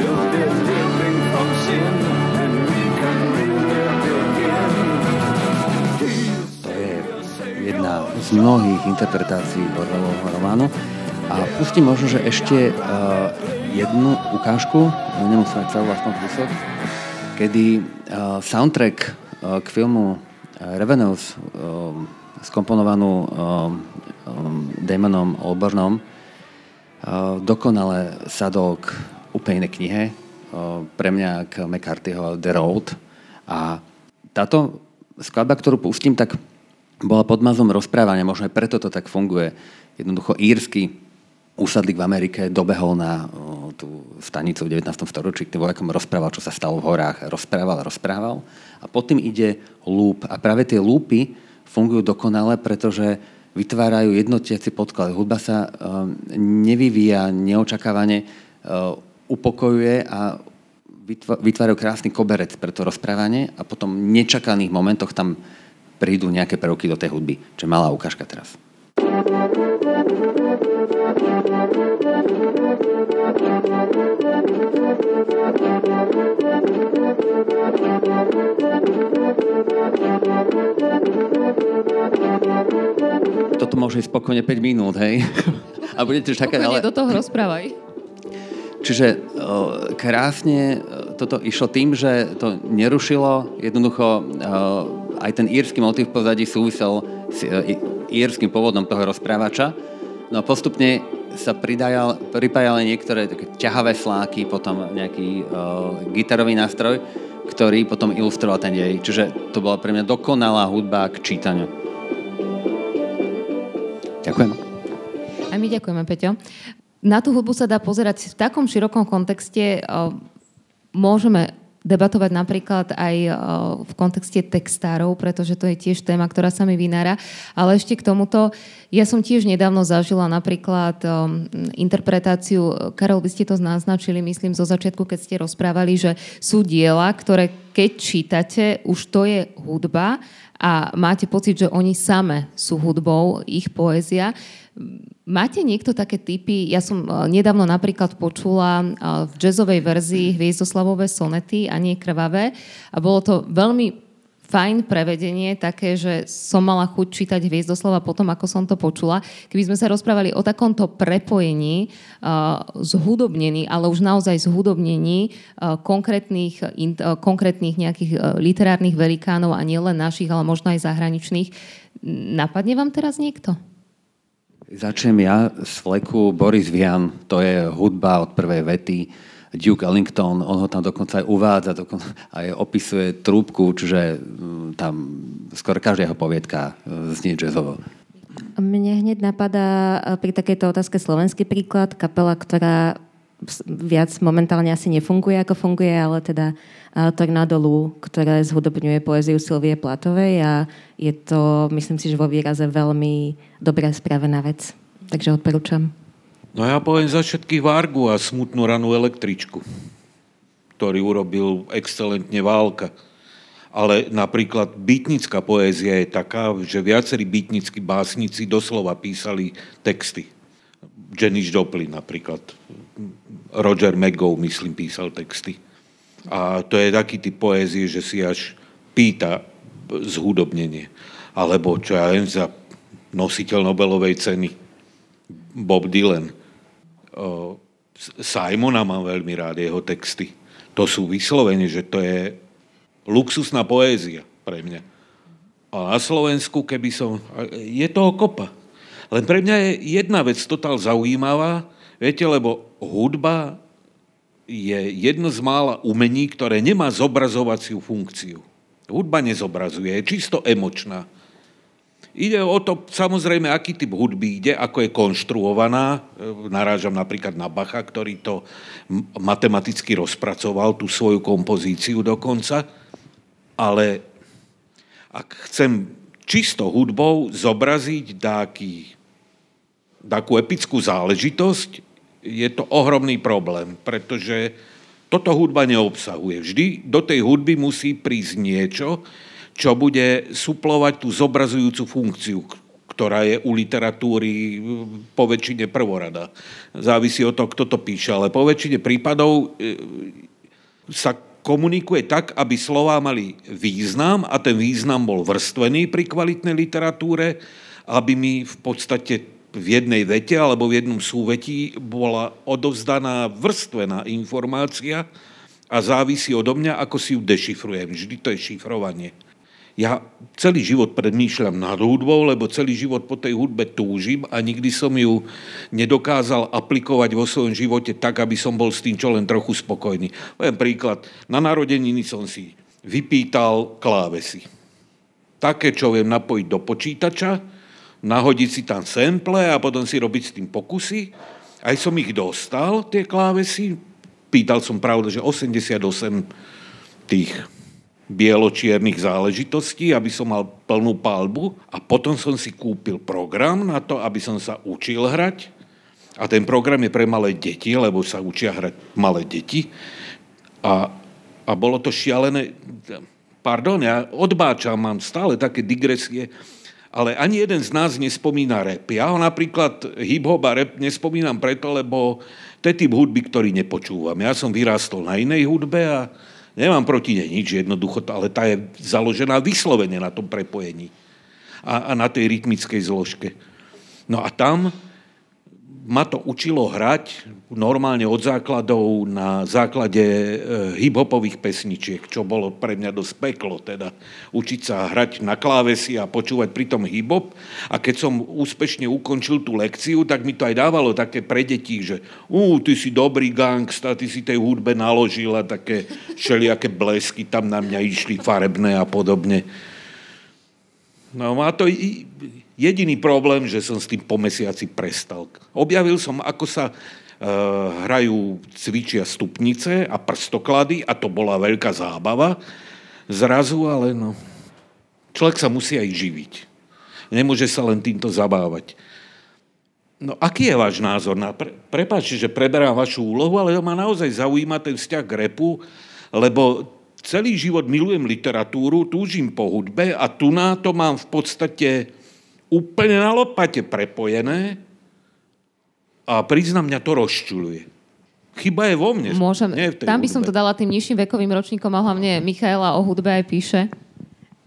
[0.01, 1.95] You'll be living from sin,
[2.43, 4.71] and we can really begin.
[6.63, 6.95] To je
[7.71, 10.67] jedna z mnohých interpretácií Bordelovho románu.
[11.31, 13.31] A pustím možno, že ešte uh,
[13.75, 14.91] jednu ukážku,
[15.27, 16.76] nemusíme celú vlastnú kúsok
[17.37, 19.13] kedy uh, soundtrack
[19.45, 20.19] uh, k filmu uh,
[20.81, 21.37] Revenues,
[22.41, 23.29] skomponovanú
[24.81, 28.97] Damonom Albarnom, uh, dokonale sadol k
[29.37, 30.17] úplne knihe,
[30.97, 32.97] pre mňa k McCarthyho The Road.
[33.45, 33.85] A
[34.33, 34.81] táto
[35.21, 36.41] skladba, ktorú pustím, tak
[37.05, 39.53] bola pod mazom rozprávania, možno aj preto to tak funguje.
[40.01, 40.97] Jednoducho írsky
[41.57, 43.25] úsadlík v Amerike dobehol na
[43.77, 44.93] tú stanicu v 19.
[45.05, 47.29] storočí, tým vojakom rozprával, čo sa stalo v horách.
[47.29, 48.41] Rozprával, rozprával.
[48.81, 50.25] A potom ide lúp.
[50.29, 51.37] A práve tie lúpy
[51.69, 53.21] fungujú dokonale, pretože
[53.57, 55.17] vytvárajú jednotiaci podklad.
[55.17, 55.69] Hudba sa
[56.41, 58.29] nevyvíja neočakávane,
[59.29, 60.41] upokojuje a
[61.41, 65.39] vytvárajú krásny koberec pre to rozprávanie a potom v nečakaných momentoch tam
[65.97, 67.41] prídu nejaké prvky do tej hudby.
[67.57, 68.57] Čo malá ukážka teraz.
[83.57, 85.25] Toto môže ísť spokojne 5 minút, hej?
[85.99, 86.85] A budete čakať, ale...
[86.85, 87.73] do toho rozprávaj.
[88.85, 89.19] Čiže
[89.97, 90.85] krásne
[91.17, 94.23] toto išlo tým, že to nerušilo, jednoducho
[95.17, 97.01] aj ten írsky motív v pozadí súvisel
[97.33, 97.43] s
[98.13, 99.73] írským pôvodom toho rozprávača.
[100.31, 101.03] No a postupne
[101.37, 106.99] sa pridajal, pripájali niektoré také ťahavé sláky, potom nejaký uh, gitarový nástroj,
[107.47, 108.99] ktorý potom ilustroval ten dej.
[109.05, 111.86] Čiže to bola pre mňa dokonalá hudba k čítaniu.
[114.27, 114.51] Ďakujem.
[115.49, 116.35] A my ďakujeme, Peťo.
[117.07, 119.87] Na tú hudbu sa dá pozerať v takom širokom kontexte.
[120.91, 121.55] Môžeme
[121.87, 123.33] debatovať napríklad aj eh,
[123.87, 127.15] v kontexte textárov, pretože to je tiež téma, ktorá sa mi vynára.
[127.55, 128.51] Ale ešte k tomuto,
[128.91, 131.11] ja som tiež nedávno zažila napríklad eh,
[131.79, 137.07] interpretáciu, Karol, vy ste to naznačili, myslím, zo začiatku, keď ste rozprávali, že sú diela,
[137.15, 140.17] ktoré keď čítate, už to je hudba
[140.57, 144.33] a máte pocit, že oni same sú hudbou, ich poézia.
[145.27, 146.69] Máte niekto také typy?
[146.69, 148.93] Ja som eh, nedávno napríklad počula eh,
[149.25, 152.53] v jazzovej verzii Hviezdoslavové sonety a nie krvavé
[152.93, 154.07] a bolo to veľmi
[154.47, 159.19] fajn prevedenie, také, že som mala chuť čítať Hviezdoslava potom, ako som to počula.
[159.51, 161.91] Keby sme sa rozprávali o takomto prepojení,
[162.23, 169.51] uh, zhudobnení, ale už naozaj zhudobnení uh, konkrétnych, in, uh, konkrétnych nejakých uh, literárnych velikánov
[169.51, 171.51] a nielen našich, ale možno aj zahraničných,
[172.39, 173.59] napadne vám teraz niekto?
[174.67, 178.99] Začnem ja z fleku Boris Vian, to je hudba od prvej vety.
[179.55, 185.07] Duke Ellington, on ho tam dokonca aj uvádza, dokonca aj opisuje trúbku, čiže mm, tam
[185.55, 187.79] skoro každá jeho poviedka e, znie jazzovo.
[188.59, 193.01] Mne hneď napadá e, pri takejto otázke slovenský príklad, kapela, ktorá
[193.69, 196.55] viac momentálne asi nefunguje, ako funguje, ale teda e,
[197.13, 200.53] Tornado Lu, ktorá zhudobňuje poéziu Silvie Platovej a
[200.97, 204.73] je to, myslím si, že vo výraze veľmi dobre spravená vec.
[205.13, 205.93] Takže odporúčam.
[206.57, 209.61] No ja poviem za všetkých Vargu a smutnú ranú električku,
[210.81, 212.89] ktorý urobil excelentne Válka.
[213.77, 219.53] Ale napríklad bytnická poézia je taká, že viacerí bytnickí básnici doslova písali
[219.85, 220.33] texty.
[221.13, 222.41] Janis Joplin napríklad.
[223.53, 225.59] Roger McGow, myslím, písal texty.
[226.27, 228.59] A to je taký typ poézie, že si až
[228.97, 229.47] pýta
[229.87, 230.91] zhudobnenie.
[231.37, 232.51] Alebo čo ja viem za
[233.15, 234.49] nositeľ Nobelovej ceny
[235.55, 236.35] Bob Dylan.
[238.19, 240.35] Simona mám veľmi rád, jeho texty.
[240.77, 242.37] To sú vyslovene, že to je
[243.09, 244.81] luxusná poézia pre mňa.
[245.73, 247.23] A na Slovensku, keby som...
[247.53, 248.53] Je toho kopa.
[249.09, 249.71] Len pre mňa je
[250.03, 251.65] jedna vec totál zaujímavá,
[251.97, 253.61] viete, lebo hudba
[254.47, 258.41] je jedno z mála umení, ktoré nemá zobrazovaciu funkciu.
[258.87, 261.11] Hudba nezobrazuje, je čisto emočná.
[262.17, 266.01] Ide o to, samozrejme, aký typ hudby ide, ako je konštruovaná.
[266.49, 268.41] Narážam napríklad na Bacha, ktorý to
[269.21, 272.65] matematicky rozpracoval, tú svoju kompozíciu dokonca.
[273.53, 274.01] Ale
[275.13, 275.93] ak chcem
[276.25, 278.97] čisto hudbou zobraziť dáky,
[280.01, 281.85] takú epickú záležitosť,
[282.27, 284.53] je to ohromný problém, pretože
[285.07, 286.43] toto hudba neobsahuje.
[286.43, 288.89] Vždy do tej hudby musí prísť niečo,
[289.57, 292.45] čo bude suplovať tú zobrazujúcu funkciu,
[292.91, 294.61] ktorá je u literatúry
[295.15, 296.35] po väčšine prvorada.
[296.75, 299.79] Závisí od toho, kto to píše, ale po väčšine prípadov e,
[300.93, 307.39] sa komunikuje tak, aby slová mali význam a ten význam bol vrstvený pri kvalitnej literatúre
[307.87, 315.09] aby mi v podstate v jednej vete alebo v jednom súvetí bola odovzdaná vrstvená informácia
[315.67, 317.97] a závisí odo mňa, ako si ju dešifrujem.
[317.97, 319.17] Vždy to je šifrovanie.
[319.77, 320.01] Ja
[320.41, 324.89] celý život predmýšľam nad hudbou, lebo celý život po tej hudbe túžim a nikdy som
[324.97, 325.21] ju
[325.69, 330.09] nedokázal aplikovať vo svojom živote tak, aby som bol s tým čo len trochu spokojný.
[330.41, 331.05] Poviem príklad.
[331.29, 332.57] Na narodeniny som si
[332.89, 334.49] vypýtal klávesy.
[335.37, 337.56] Také, čo viem napojiť do počítača,
[338.05, 341.13] nahodiť si tam sample a potom si robiť s tým pokusy.
[341.65, 343.75] Aj som ich dostal, tie klávesy.
[344.31, 345.79] Pýtal som pravdu, že 88
[347.07, 347.33] tých
[348.07, 351.59] bieločiernych záležitostí, aby som mal plnú palbu.
[351.75, 355.51] A potom som si kúpil program na to, aby som sa učil hrať.
[356.17, 359.69] A ten program je pre malé deti, lebo sa učia hrať malé deti.
[360.65, 360.89] A,
[361.45, 362.57] a bolo to šialené,
[363.45, 366.33] pardon, ja odbáčam, mám stále také digresie,
[366.97, 368.89] ale ani jeden z nás nespomína rap.
[368.89, 372.25] Ja ho napríklad hip-hop a rap nespomínam preto, lebo
[372.65, 374.17] to je typ hudby, ktorý nepočúvam.
[374.17, 376.09] Ja som vyrástol na inej hudbe a,
[376.57, 380.89] Nemám proti nej nič, jednoducho, ale tá je založená vyslovene na tom prepojení
[381.61, 383.37] a, a na tej rytmickej zložke.
[384.09, 384.73] No a tam
[385.85, 390.37] ma to učilo hrať normálne od základov na základe e,
[390.83, 393.95] hip-hopových pesničiek, čo bolo pre mňa dosť peklo, teda
[394.35, 397.31] učiť sa hrať na klávesi a počúvať pritom hip-hop.
[397.71, 401.87] A keď som úspešne ukončil tú lekciu, tak mi to aj dávalo také pre deti,
[401.87, 405.87] že ú, ty si dobrý gangsta, ty si tej hudbe naložil a také
[406.19, 409.47] všelijaké blesky tam na mňa išli farebné a podobne.
[411.15, 411.71] No má to
[412.57, 415.29] Jediný problém, že som s tým po mesiaci prestal.
[415.53, 416.73] Objavil som, ako sa
[417.21, 422.37] hrajú, cvičia stupnice a prstoklady a to bola veľká zábava.
[423.09, 424.13] Zrazu ale no,
[425.17, 426.33] človek sa musí aj živiť.
[427.09, 428.77] Nemôže sa len týmto zabávať.
[429.97, 431.17] No aký je váš názor?
[431.17, 435.57] Na, pre, prepáčte, že preberám vašu úlohu, ale ma naozaj zaujíma ten vzťah k repu,
[436.13, 436.69] lebo
[437.01, 441.71] celý život milujem literatúru, túžim po hudbe a tu na to mám v podstate
[442.53, 444.66] úplne na lopate prepojené
[446.07, 447.67] a priznám, mňa to rozčuluje.
[448.37, 449.17] Chyba je vo mne.
[449.17, 452.21] Môžem, nie v tej tam by som to dala tým nižším vekovým ročníkom a hlavne
[452.21, 453.61] Michaela o hudbe aj píše.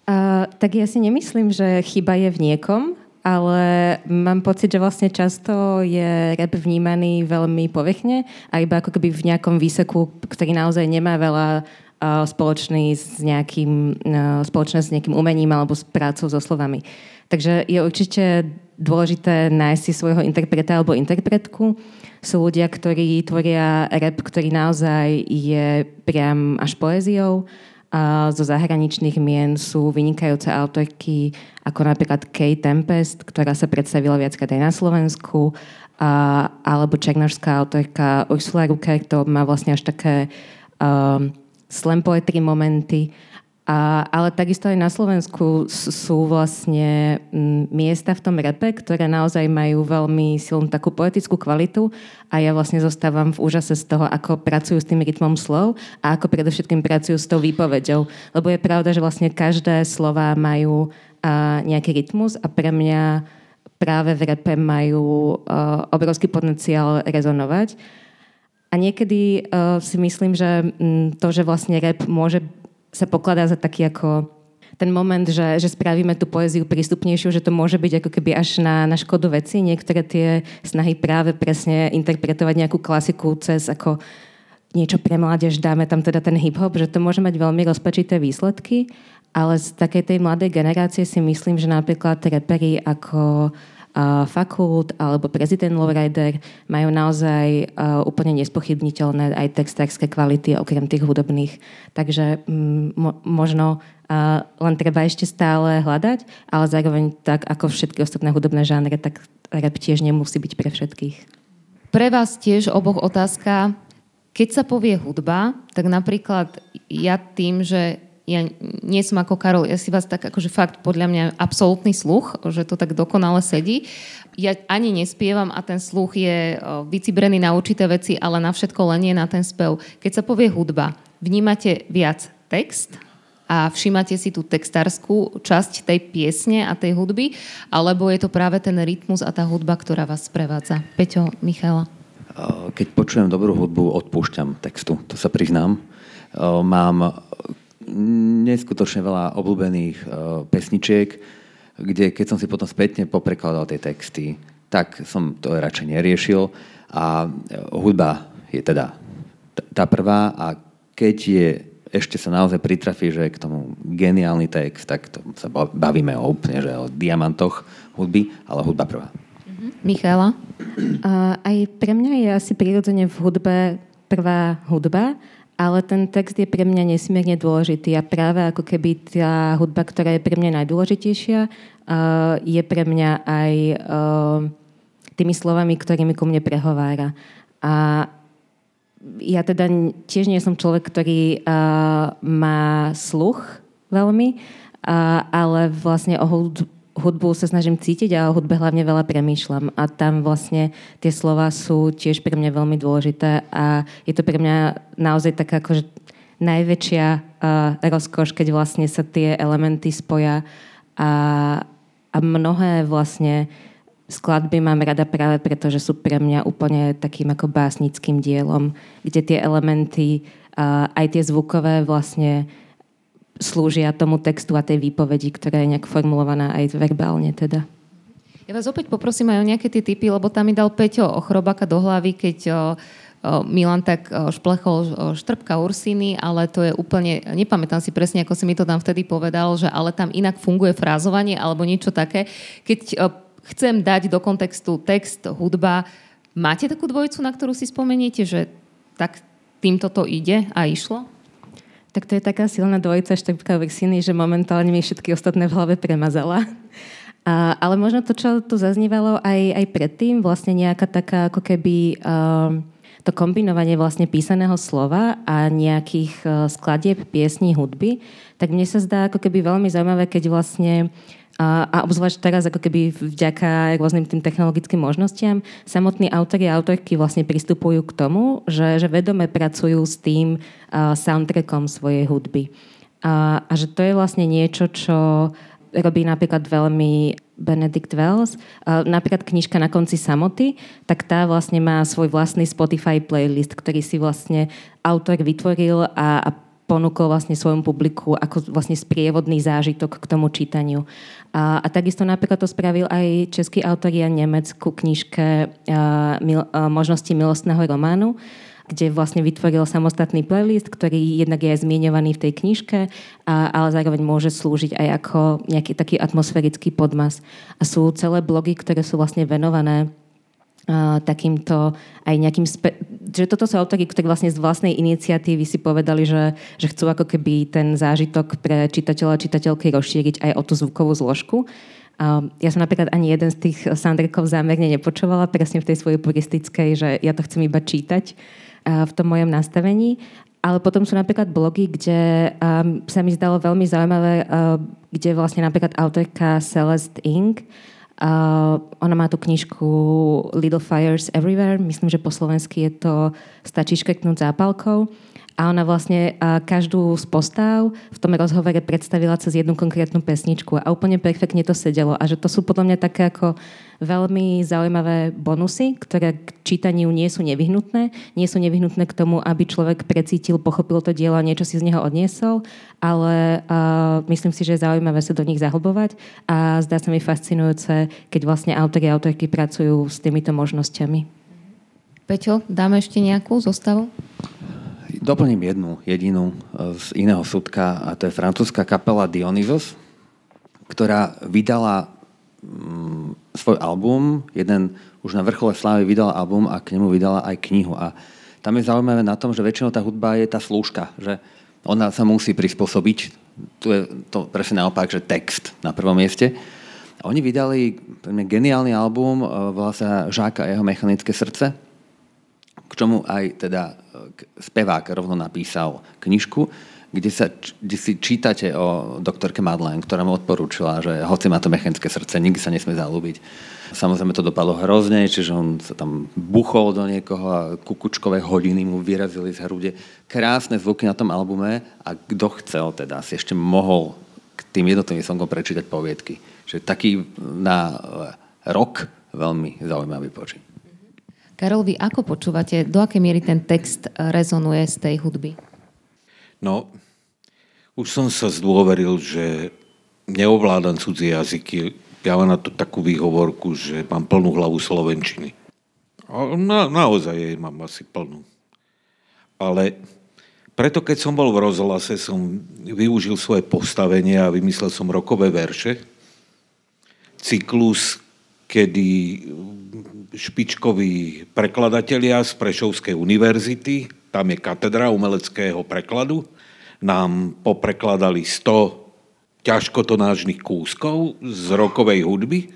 [0.06, 2.94] Uh, tak ja si nemyslím, že chyba je v niekom,
[3.26, 9.10] ale mám pocit, že vlastne často je rap vnímaný veľmi povechne a iba ako keby
[9.12, 15.18] v nejakom výseku, ktorý naozaj nemá veľa uh, spoločný s nejakým, uh, spoločné s nejakým
[15.18, 16.86] umením alebo s prácou so slovami.
[17.30, 18.26] Takže je určite
[18.80, 21.78] dôležité nájsť si svojho interpreta alebo interpretku.
[22.26, 27.46] Sú ľudia, ktorí tvoria rap, ktorý naozaj je priam až poéziou.
[27.90, 31.34] A zo zahraničných mien sú vynikajúce autorky
[31.66, 35.58] ako napríklad Kay Tempest, ktorá sa predstavila viackrát aj na Slovensku,
[35.98, 40.30] a, alebo černožská autorka Ursula Rucker, to má vlastne až také
[40.80, 41.34] um,
[41.68, 43.12] slam poetry momenty.
[43.70, 47.22] A, ale takisto aj na Slovensku sú vlastne
[47.70, 51.94] miesta v tom repe, ktoré naozaj majú veľmi silnú takú poetickú kvalitu
[52.34, 56.18] a ja vlastne zostávam v úžase z toho, ako pracujú s tým rytmom slov a
[56.18, 58.10] ako predovšetkým pracujú s tou výpovedou.
[58.34, 60.90] Lebo je pravda, že vlastne každé slova majú
[61.22, 63.22] a, nejaký rytmus a pre mňa
[63.78, 67.78] práve v repe majú a, obrovský potenciál rezonovať.
[68.70, 70.62] A niekedy uh, si myslím, že
[71.18, 72.46] to, že vlastne rap môže
[72.90, 74.30] sa pokladá za taký ako
[74.80, 78.64] ten moment, že, že spravíme tú poéziu prístupnejšiu, že to môže byť ako keby až
[78.64, 79.60] na, na škodu veci.
[79.60, 80.28] Niektoré tie
[80.64, 84.00] snahy práve presne interpretovať nejakú klasiku cez ako
[84.78, 88.86] niečo pre mládež, dáme tam teda ten hip-hop, že to môže mať veľmi rozpačité výsledky,
[89.34, 93.50] ale z takej tej mladej generácie si myslím, že napríklad repery ako
[94.30, 96.38] fakult alebo prezident Lowrider
[96.70, 97.74] majú naozaj
[98.06, 101.58] úplne nespochybniteľné aj textárske kvality okrem tých hudobných.
[101.98, 103.82] Takže mm, možno
[104.58, 109.22] len treba ešte stále hľadať, ale zároveň tak ako všetky ostatné hudobné žánre, tak
[109.54, 111.18] rap tiež nemusí byť pre všetkých.
[111.90, 113.74] Pre vás tiež oboch otázka.
[114.34, 118.46] Keď sa povie hudba, tak napríklad ja tým, že ja
[118.86, 122.62] nie som ako Karol, ja si vás tak akože fakt podľa mňa absolútny sluch, že
[122.62, 123.90] to tak dokonale sedí.
[124.38, 126.62] Ja ani nespievam a ten sluch je
[126.94, 129.82] vycibrený na určité veci, ale na všetko len nie na ten spev.
[129.98, 132.96] Keď sa povie hudba, vnímate viac text
[133.50, 137.34] a všímate si tú textárskú časť tej piesne a tej hudby,
[137.74, 140.86] alebo je to práve ten rytmus a tá hudba, ktorá vás sprevádza?
[140.94, 141.90] Peťo, Michala.
[142.78, 145.82] Keď počujem dobrú hudbu, odpúšťam textu, to sa priznám.
[146.40, 147.20] Mám
[148.46, 150.10] neskutočne veľa obľúbených uh,
[150.48, 151.10] pesničiek.
[151.80, 154.36] kde keď som si potom spätne poprekladal tie texty,
[154.70, 156.52] tak som to radšej neriešil
[156.94, 157.26] a
[157.74, 158.94] hudba je teda
[159.74, 160.58] tá prvá a
[160.94, 161.48] keď je
[161.90, 166.62] ešte sa naozaj pritrafí, že k tomu geniálny text, tak to sa bavíme o úplne,
[166.62, 167.66] že o diamantoch
[167.98, 169.08] hudby, ale hudba prvá.
[169.50, 169.70] Mhm.
[169.82, 170.38] Michála?
[171.42, 173.56] Aj pre mňa je asi prirodzene v hudbe
[174.06, 175.18] prvá hudba,
[175.60, 180.16] ale ten text je pre mňa nesmierne dôležitý a práve ako keby tá hudba, ktorá
[180.16, 184.40] je pre mňa najdôležitejšia, uh, je pre mňa aj uh,
[185.20, 187.12] tými slovami, ktorými ku mne prehovára.
[187.60, 188.08] A
[189.20, 189.68] ja teda
[190.08, 193.44] tiež nie som človek, ktorý uh, má sluch
[193.92, 194.40] veľmi,
[195.30, 196.79] ale vlastne o hudbu
[197.34, 199.74] sa snažím cítiť a o hudbe hlavne veľa premýšľam.
[199.74, 204.38] A tam vlastne tie slova sú tiež pre mňa veľmi dôležité a je to pre
[204.38, 205.88] mňa naozaj taká akože
[206.40, 207.20] najväčšia uh,
[207.84, 210.48] rozkoš, keď vlastne sa tie elementy spoja
[210.96, 211.12] a,
[212.12, 213.52] a mnohé vlastne
[214.10, 218.74] skladby mám rada práve preto, že sú pre mňa úplne takým ako básnickým dielom,
[219.04, 220.26] kde tie elementy,
[220.56, 222.48] uh, aj tie zvukové vlastne
[223.40, 227.64] slúžia tomu textu a tej výpovedi, ktorá je nejak formulovaná aj verbálne teda.
[228.46, 231.64] Ja vás opäť poprosím aj o nejaké tie typy, lebo tam mi dal Peťo ochrobaka
[231.64, 232.66] do hlavy, keď o, o,
[233.46, 238.34] Milan tak o, šplechol o, štrbka Ursiny, ale to je úplne, nepamätám si presne, ako
[238.34, 242.26] si mi to tam vtedy povedal, že ale tam inak funguje frázovanie alebo niečo také.
[242.66, 243.14] Keď o,
[243.54, 245.86] chcem dať do kontextu text, hudba,
[246.34, 248.50] máte takú dvojicu, na ktorú si spomeniete, že
[248.98, 249.22] tak
[249.62, 251.06] týmto to ide a išlo?
[252.00, 255.76] Tak to je taká silná dvojica Štrbka Vexiny, že momentálne mi všetky ostatné v hlave
[255.76, 256.48] premazala.
[257.28, 262.00] A, ale možno to, čo tu zaznívalo aj, aj predtým, vlastne nejaká taká ako keby
[262.00, 262.64] um,
[263.04, 268.00] to kombinovanie vlastne písaného slova a nejakých uh, skladieb, piesní, hudby,
[268.40, 270.96] tak mne sa zdá ako keby veľmi zaujímavé, keď vlastne
[271.40, 277.24] a, obzvlášť teraz, ako keby vďaka rôznym tým technologickým možnostiam, samotní autori a autorky vlastne
[277.24, 282.52] pristupujú k tomu, že, že vedome pracujú s tým uh, soundtrackom svojej hudby.
[283.00, 285.32] A, a že to je vlastne niečo, čo
[285.72, 288.36] robí napríklad veľmi Benedict Wells.
[288.66, 290.58] Napríklad knižka Na konci samoty,
[290.90, 294.52] tak tá vlastne má svoj vlastný Spotify playlist, ktorý si vlastne
[294.84, 296.30] autor vytvoril a, a
[296.70, 300.86] ponúkol vlastne svojom publiku ako vlastne sprievodný zážitok k tomu čítaniu.
[301.34, 306.46] A, a takisto napríklad to spravil aj český autor Jan Nemec ku knižke a, mil,
[306.54, 308.22] a, Možnosti milostného románu,
[308.70, 312.80] kde vlastne vytvoril samostatný playlist, ktorý jednak je aj zmienovaný v tej knižke,
[313.26, 317.26] a, ale zároveň môže slúžiť aj ako nejaký taký atmosférický podmas.
[317.58, 319.90] A sú celé blogy, ktoré sú vlastne venované
[321.04, 321.74] takýmto
[322.06, 322.46] aj nejakým...
[322.46, 322.78] Spe-
[323.10, 327.10] že toto sú autory, ktorí vlastne z vlastnej iniciatívy si povedali, že, že chcú ako
[327.10, 331.50] keby ten zážitok pre čitateľa a čitateľky rozšíriť aj o tú zvukovú zložku.
[332.40, 336.70] Ja som napríklad ani jeden z tých soundtrackov zámerne nepočúvala, presne v tej svojej puristickej,
[336.78, 338.14] že ja to chcem iba čítať
[338.64, 339.98] v tom mojom nastavení.
[340.40, 342.32] Ale potom sú napríklad blogy, kde
[342.88, 344.24] sa mi zdalo veľmi zaujímavé,
[344.94, 347.44] kde vlastne napríklad autorka Celeste Ing
[348.00, 349.68] Uh, ona má tú knižku
[350.40, 352.94] Little Fires Everywhere, myslím, že po slovensky je to
[353.44, 354.88] Stačí škrtnúť zápalkou.
[355.40, 360.68] A ona vlastne každú z postav v tom rozhovore predstavila cez jednu konkrétnu pesničku a
[360.68, 361.96] úplne perfektne to sedelo.
[361.96, 363.40] A že to sú podľa mňa také ako
[363.80, 367.96] veľmi zaujímavé bonusy, ktoré k čítaniu nie sú nevyhnutné.
[368.20, 371.64] Nie sú nevyhnutné k tomu, aby človek precítil, pochopil to dielo a niečo si z
[371.64, 372.44] neho odniesol,
[372.84, 375.96] ale uh, myslím si, že je zaujímavé sa do nich zahlbovať
[376.28, 381.08] a zdá sa mi fascinujúce, keď vlastne autori a autorky pracujú s týmito možnosťami.
[382.04, 383.88] Peťo, dáme ešte nejakú zostavu?
[385.00, 389.78] Doplním jednu jedinú e, z iného súdka a to je francúzska kapela Dionysos,
[390.68, 391.88] ktorá vydala
[392.42, 397.40] mm, svoj album, jeden už na vrchole slávy vydala album a k nemu vydala aj
[397.48, 397.74] knihu.
[397.80, 397.96] A
[398.44, 401.20] tam je zaujímavé na tom, že väčšinou tá hudba je tá slúžka, že
[401.64, 402.98] ona sa musí prispôsobiť.
[403.64, 403.82] Tu je
[404.12, 406.36] to presne naopak, že text na prvom mieste.
[407.00, 411.56] A oni vydali geniálny album, e, volá sa Žáka a jeho mechanické srdce,
[412.70, 413.80] k čomu aj teda
[414.40, 416.48] spevák rovno napísal knižku,
[416.90, 417.30] kde, sa,
[417.62, 422.18] kde si čítate o doktorke Madeleine, ktorá mu odporúčila, že hoci má to mechanické srdce,
[422.18, 423.22] nikdy sa nesmie zalúbiť.
[423.70, 428.82] Samozrejme to dopadlo hrozne, čiže on sa tam buchol do niekoho a kukučkové hodiny mu
[428.82, 429.72] vyrazili z hrude.
[430.10, 433.94] Krásne zvuky na tom albume a kto chcel teda si ešte mohol
[434.34, 436.18] k tým jednotlivým songom prečítať poviedky.
[436.50, 437.78] Čiže taký na
[438.50, 440.42] rok veľmi zaujímavý počin.
[441.38, 445.49] Karol, vy ako počúvate, do akej miery ten text rezonuje z tej hudby?
[446.40, 446.72] No,
[447.76, 449.52] už som sa zdôveril, že
[450.08, 451.76] neovládam cudzie jazyky.
[452.04, 455.36] Ja mám na to takú výhovorku, že mám plnú hlavu slovenčiny.
[456.40, 458.26] Na, naozaj jej mám asi plnú.
[459.38, 459.78] Ale
[460.58, 465.80] preto, keď som bol v rozhlase, som využil svoje postavenie a vymyslel som rokové verše.
[467.16, 468.00] Cyklus,
[468.52, 468.88] kedy
[470.16, 476.26] špičkoví prekladatelia z Prešovskej univerzity, tam je katedra umeleckého prekladu,
[476.82, 482.52] nám poprekladali 100 ťažkotonážnych kúskov z rokovej hudby.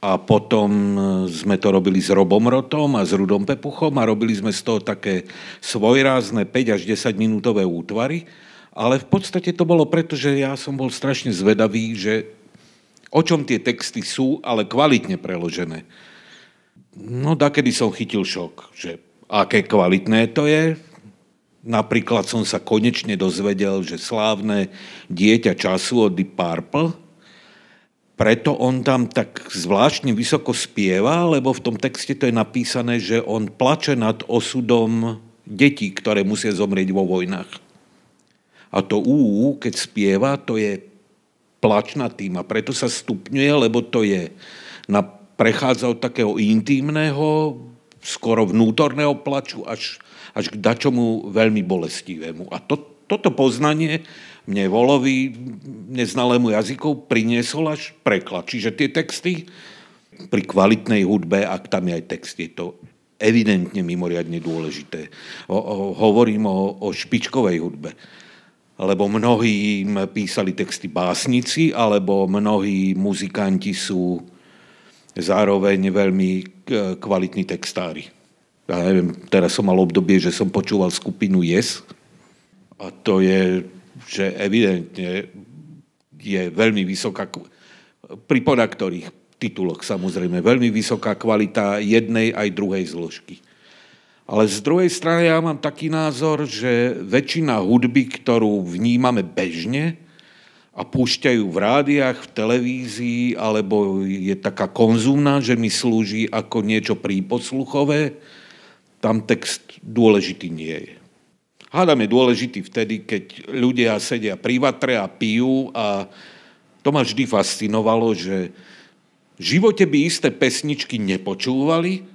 [0.00, 0.96] A potom
[1.28, 4.80] sme to robili s Robom Rotom a s Rudom Pepuchom a robili sme z toho
[4.80, 5.28] také
[5.60, 8.24] svojrázne 5 až 10 minútové útvary,
[8.72, 12.32] ale v podstate to bolo preto, že ja som bol strašne zvedavý, že
[13.12, 15.84] o čom tie texty sú, ale kvalitne preložené.
[16.96, 18.96] No, kedy som chytil šok, že
[19.30, 20.74] aké kvalitné to je.
[21.62, 24.72] Napríklad som sa konečne dozvedel, že slávne
[25.06, 27.10] dieťa času od Deep Purple
[28.20, 33.24] preto on tam tak zvláštne vysoko spieva, lebo v tom texte to je napísané, že
[33.24, 35.16] on plače nad osudom
[35.48, 37.48] detí, ktoré musia zomrieť vo vojnách.
[38.76, 40.84] A to úú, keď spieva, to je
[41.64, 44.28] plač nad tým a preto sa stupňuje, lebo to je
[44.84, 45.00] na,
[45.40, 47.56] prechádza od takého intimného,
[48.00, 50.00] skoro vnútorného plaču až,
[50.32, 52.48] až k dačomu veľmi bolestivému.
[52.52, 54.04] A to, toto poznanie
[54.48, 55.30] mne Volovi,
[55.94, 58.48] neznalému jazykov, priniesol až preklad.
[58.48, 59.46] Čiže tie texty
[60.26, 62.66] pri kvalitnej hudbe, ak tam je aj text, je to
[63.20, 65.12] evidentne mimoriadne dôležité.
[65.46, 67.92] O, o, hovorím o, o špičkovej hudbe.
[68.80, 74.24] Lebo mnohí písali texty básnici, alebo mnohí muzikanti sú
[75.18, 76.30] zároveň veľmi
[76.98, 78.10] kvalitní textári.
[78.70, 81.82] Ja neviem, teraz som mal obdobie, že som počúval skupinu Yes
[82.78, 83.66] a to je
[84.08, 85.28] že evidentne
[86.20, 87.28] je veľmi vysoká,
[88.26, 93.40] pri podaktorých tituloch samozrejme, veľmi vysoká kvalita jednej aj druhej zložky.
[94.30, 99.98] Ale z druhej strany ja mám taký názor, že väčšina hudby, ktorú vnímame bežne
[100.70, 106.94] a púšťajú v rádiách, v televízii, alebo je taká konzumná, že mi slúži ako niečo
[106.94, 108.14] príposluchové,
[109.02, 110.94] tam text dôležitý nie je.
[111.70, 116.10] Hádam je dôležitý vtedy, keď ľudia sedia pri vatre a pijú a
[116.82, 118.50] to ma vždy fascinovalo, že
[119.38, 122.09] v živote by isté pesničky nepočúvali,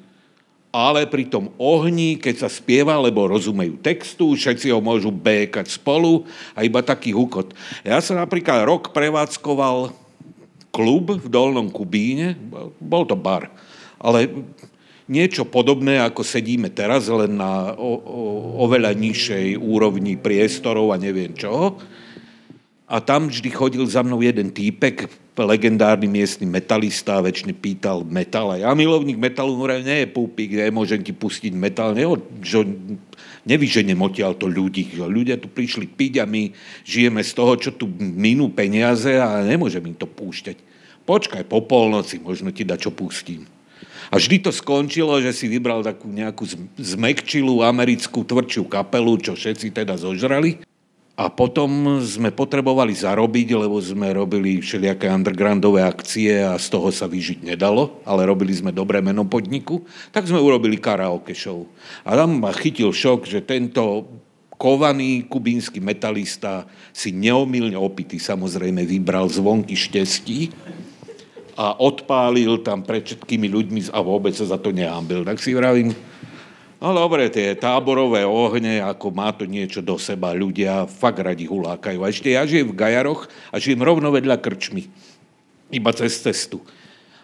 [0.75, 6.27] ale pri tom ohni, keď sa spieva, lebo rozumejú textu, všetci ho môžu békať spolu
[6.51, 7.55] a iba taký hukot.
[7.87, 9.95] Ja som napríklad rok prevádzkoval
[10.75, 12.35] klub v Dolnom Kubíne,
[12.83, 13.47] bol to bar,
[14.03, 14.27] ale
[15.07, 18.21] niečo podobné, ako sedíme teraz, len na o, o,
[18.67, 21.79] oveľa nižšej úrovni priestorov a neviem čoho.
[22.85, 25.07] A tam vždy chodil za mnou jeden týpek,
[25.43, 28.55] legendárny miestny metalista, väčšine pýtal metal.
[28.55, 32.07] A ja milovník metalu, hovorím, nie je púpik, nemôžem ti pustiť metal, ne,
[32.39, 32.63] že
[33.43, 34.95] nevyženem odtiaľ to ľudí.
[34.95, 36.55] Ľudia tu prišli piť a my
[36.87, 40.55] žijeme z toho, čo tu minú peniaze a nemôžem im to púšťať.
[41.03, 43.45] Počkaj, po polnoci možno ti da čo pustím.
[44.13, 46.45] A vždy to skončilo, že si vybral takú nejakú
[46.77, 50.61] zmekčilú americkú tvrdšiu kapelu, čo všetci teda zožrali.
[51.15, 57.07] A potom sme potrebovali zarobiť, lebo sme robili všelijaké undergroundové akcie a z toho sa
[57.07, 59.79] vyžiť nedalo, ale robili sme dobré meno podniku,
[60.11, 61.63] tak sme urobili karaoke show.
[62.03, 64.03] A tam ma chytil šok, že tento
[64.59, 70.51] kovaný kubínsky metalista si neomilne opitý samozrejme vybral zvonky štestí
[71.55, 75.23] a odpálil tam pred všetkými ľuďmi a vôbec sa za to nehambil.
[75.23, 75.95] Tak si vravím,
[76.85, 81.99] no dobre, tie táborové ohne, ako má to niečo do seba, ľudia fakt radi hulákajú.
[82.05, 84.85] A ešte ja žijem v Gajaroch a žijem rovno vedľa krčmy.
[85.73, 86.61] Iba cez cestu.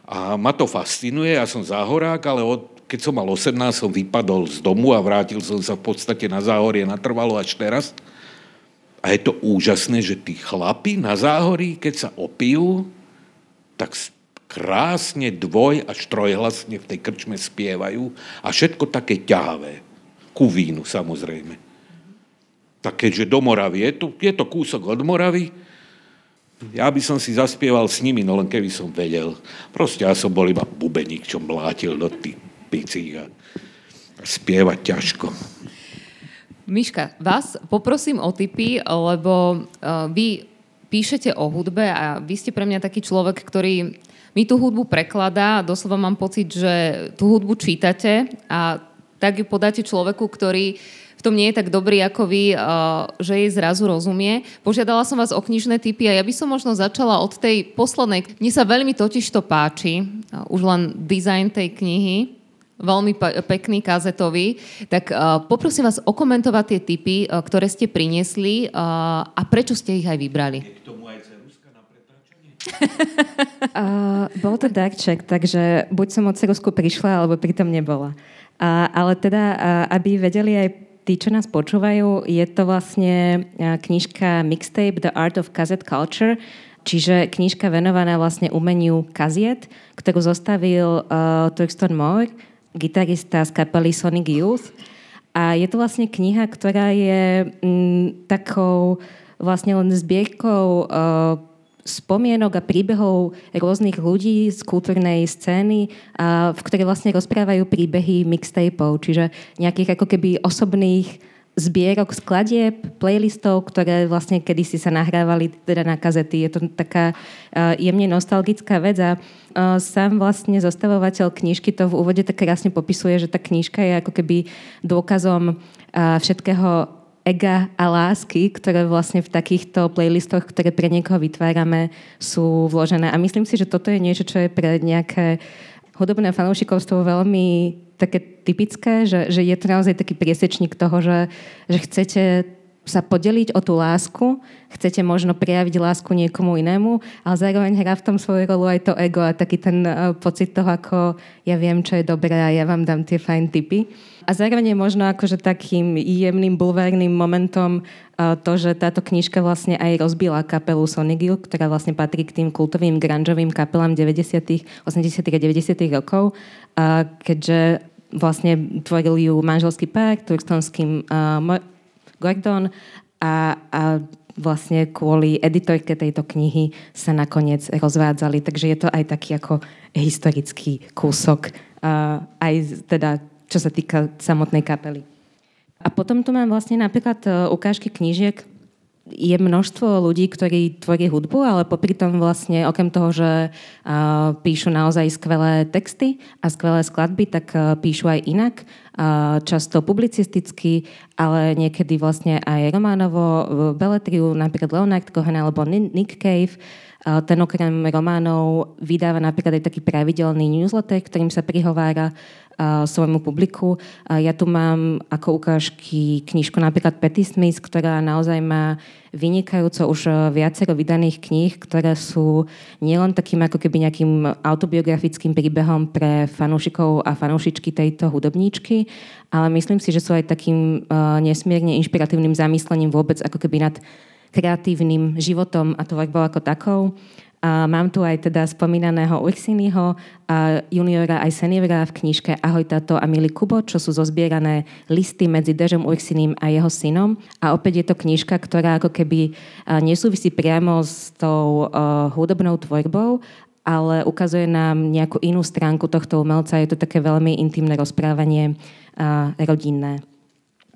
[0.10, 4.50] A ma to fascinuje, ja som záhorák, ale od, keď som mal 18, som vypadol
[4.50, 7.94] z domu a vrátil som sa v podstate na záhorie natrvalo až teraz.
[9.00, 12.90] A je to úžasné, že tí chlapi na záhorí, keď sa opijú,
[13.78, 13.94] tak
[14.52, 18.12] krásne dvoj až trojhlasne v tej krčme spievajú
[18.44, 19.80] a všetko také ťahavé.
[20.36, 21.56] Ku vínu, samozrejme.
[22.84, 25.56] Tak keďže do Moravy, je to, je to kúsok od Moravy,
[26.76, 29.34] ja by som si zaspieval s nimi, no len keby som vedel.
[29.74, 32.38] Proste ja som bol iba bubeník, čo mlátil do tých
[32.70, 33.26] picích a
[34.22, 35.28] spievať ťažko.
[36.70, 40.46] Miška, vás poprosím o tipy, lebo uh, vy
[40.94, 43.98] píšete o hudbe a vy ste pre mňa taký človek, ktorý
[44.32, 48.80] mi tú hudbu prekladá, doslova mám pocit, že tú hudbu čítate a
[49.22, 50.80] tak ju podáte človeku, ktorý
[51.22, 52.58] v tom nie je tak dobrý ako vy,
[53.22, 54.42] že jej zrazu rozumie.
[54.66, 58.26] Požiadala som vás o knižné typy a ja by som možno začala od tej poslednej.
[58.42, 60.02] Mne sa veľmi totiž to páči,
[60.50, 62.18] už len dizajn tej knihy,
[62.82, 63.14] veľmi
[63.46, 64.58] pekný kazetový.
[64.90, 65.14] Tak
[65.46, 70.82] poprosím vás okomentovať tie typy, ktoré ste priniesli a prečo ste ich aj vybrali.
[70.82, 71.31] K tomu aj
[73.74, 78.14] uh, bol to dark check, takže buď som od cerusku prišla, alebo pritom nebola.
[78.62, 79.58] Uh, ale teda, uh,
[79.90, 80.68] aby vedeli aj
[81.06, 86.38] tí, čo nás počúvajú, je to vlastne knižka Mixtape The Art of Cassette Culture,
[86.86, 89.66] čiže knižka venovaná vlastne umeniu kaziet,
[89.98, 92.30] ktorú zostavil uh, Thurston Moore,
[92.78, 94.70] gitarista z kapely Sonic Youth.
[95.32, 99.00] A je to vlastne kniha, ktorá je mm, takou
[99.42, 101.40] vlastne len zbierkou uh,
[101.86, 109.02] spomienok a príbehov rôznych ľudí z kultúrnej scény, uh, v ktorej vlastne rozprávajú príbehy mixtapeov,
[109.02, 116.00] čiže nejakých ako keby osobných zbierok skladieb, playlistov, ktoré vlastne kedysi sa nahrávali teda na
[116.00, 116.48] kazety.
[116.48, 121.98] Je to taká uh, jemne nostalgická vec a uh, sám vlastne zostavovateľ knižky to v
[121.98, 124.48] úvode tak krásne popisuje, že tá knižka je ako keby
[124.80, 131.94] dôkazom uh, všetkého ega a lásky, ktoré vlastne v takýchto playlistoch, ktoré pre niekoho vytvárame,
[132.18, 133.14] sú vložené.
[133.14, 135.38] A myslím si, že toto je niečo, čo je pre nejaké
[136.02, 141.30] hudobné fanúšikovstvo veľmi také typické, že, že je to naozaj taký priesečník toho, že,
[141.70, 142.22] že chcete
[142.82, 144.42] sa podeliť o tú lásku,
[144.74, 148.94] chcete možno prejaviť lásku niekomu inému, ale zároveň hrá v tom svoju rolu aj to
[148.98, 150.98] ego a taký ten uh, pocit toho, ako
[151.46, 153.86] ja viem, čo je dobré a ja vám dám tie fajn tipy.
[154.26, 159.78] A zároveň je možno akože takým jemným bulvárnym momentom uh, to, že táto knižka vlastne
[159.78, 165.22] aj rozbila kapelu Sonic Youth, ktorá vlastne patrí k tým kultovým grungeovým kapelám 90., 80.
[165.22, 165.86] a 90.
[165.94, 171.62] rokov, uh, keďže vlastne tvoril ju manželský pár, turstonským uh,
[172.22, 172.70] Gordon
[173.18, 173.98] a, a
[174.38, 178.40] vlastne kvôli editorke tejto knihy sa nakoniec rozvádzali.
[178.46, 179.60] Takže je to aj taký ako
[179.92, 181.52] historický kúsok,
[181.82, 183.20] uh, aj teda
[183.52, 185.04] čo sa týka samotnej kapely.
[185.82, 188.46] A potom tu mám vlastne napríklad uh, ukážky knížiek,
[189.12, 193.32] je množstvo ľudí, ktorí tvorí hudbu, ale popri tom vlastne okrem toho, že
[194.42, 197.52] píšu naozaj skvelé texty a skvelé skladby, tak
[197.84, 198.56] píšu aj inak,
[199.44, 200.88] často publicisticky,
[201.20, 203.24] ale niekedy vlastne aj románovo,
[203.78, 206.56] beletriu, napríklad Leonard Cohen alebo Nick Cave.
[207.02, 212.14] Ten okrem románov vydáva napríklad aj taký pravidelný newsletter, ktorým sa prihovára
[212.62, 213.82] svojmu publiku.
[214.06, 218.78] Ja tu mám ako ukážky knižku napríklad Petty Smith, ktorá naozaj má
[219.12, 222.48] vynikajúco už e, viacero vydaných kníh, ktoré sú
[222.80, 224.12] nielen takým ako keby nejakým
[224.44, 228.88] autobiografickým príbehom pre fanúšikov a fanúšičky tejto hudobníčky,
[229.32, 233.76] ale myslím si, že sú aj takým uh, nesmierne inšpiratívnym zamyslením vôbec ako keby nad
[234.32, 236.82] kreatívnym životom a tvorbou ako takou.
[237.42, 239.98] Mám tu aj teda spomínaného Ursinyho,
[240.30, 245.26] a juniora aj seniora v knižke Ahoj tato a milý Kubo, čo sú zozbierané listy
[245.26, 247.18] medzi Dežom Ursinym a jeho synom.
[247.42, 249.34] A opäť je to knižka, ktorá ako keby
[249.82, 253.26] nesúvisí priamo s tou uh, hudobnou tvorbou,
[253.66, 256.62] ale ukazuje nám nejakú inú stránku tohto umelca.
[256.62, 258.54] Je to také veľmi intimné rozprávanie
[259.02, 260.00] uh, rodinné.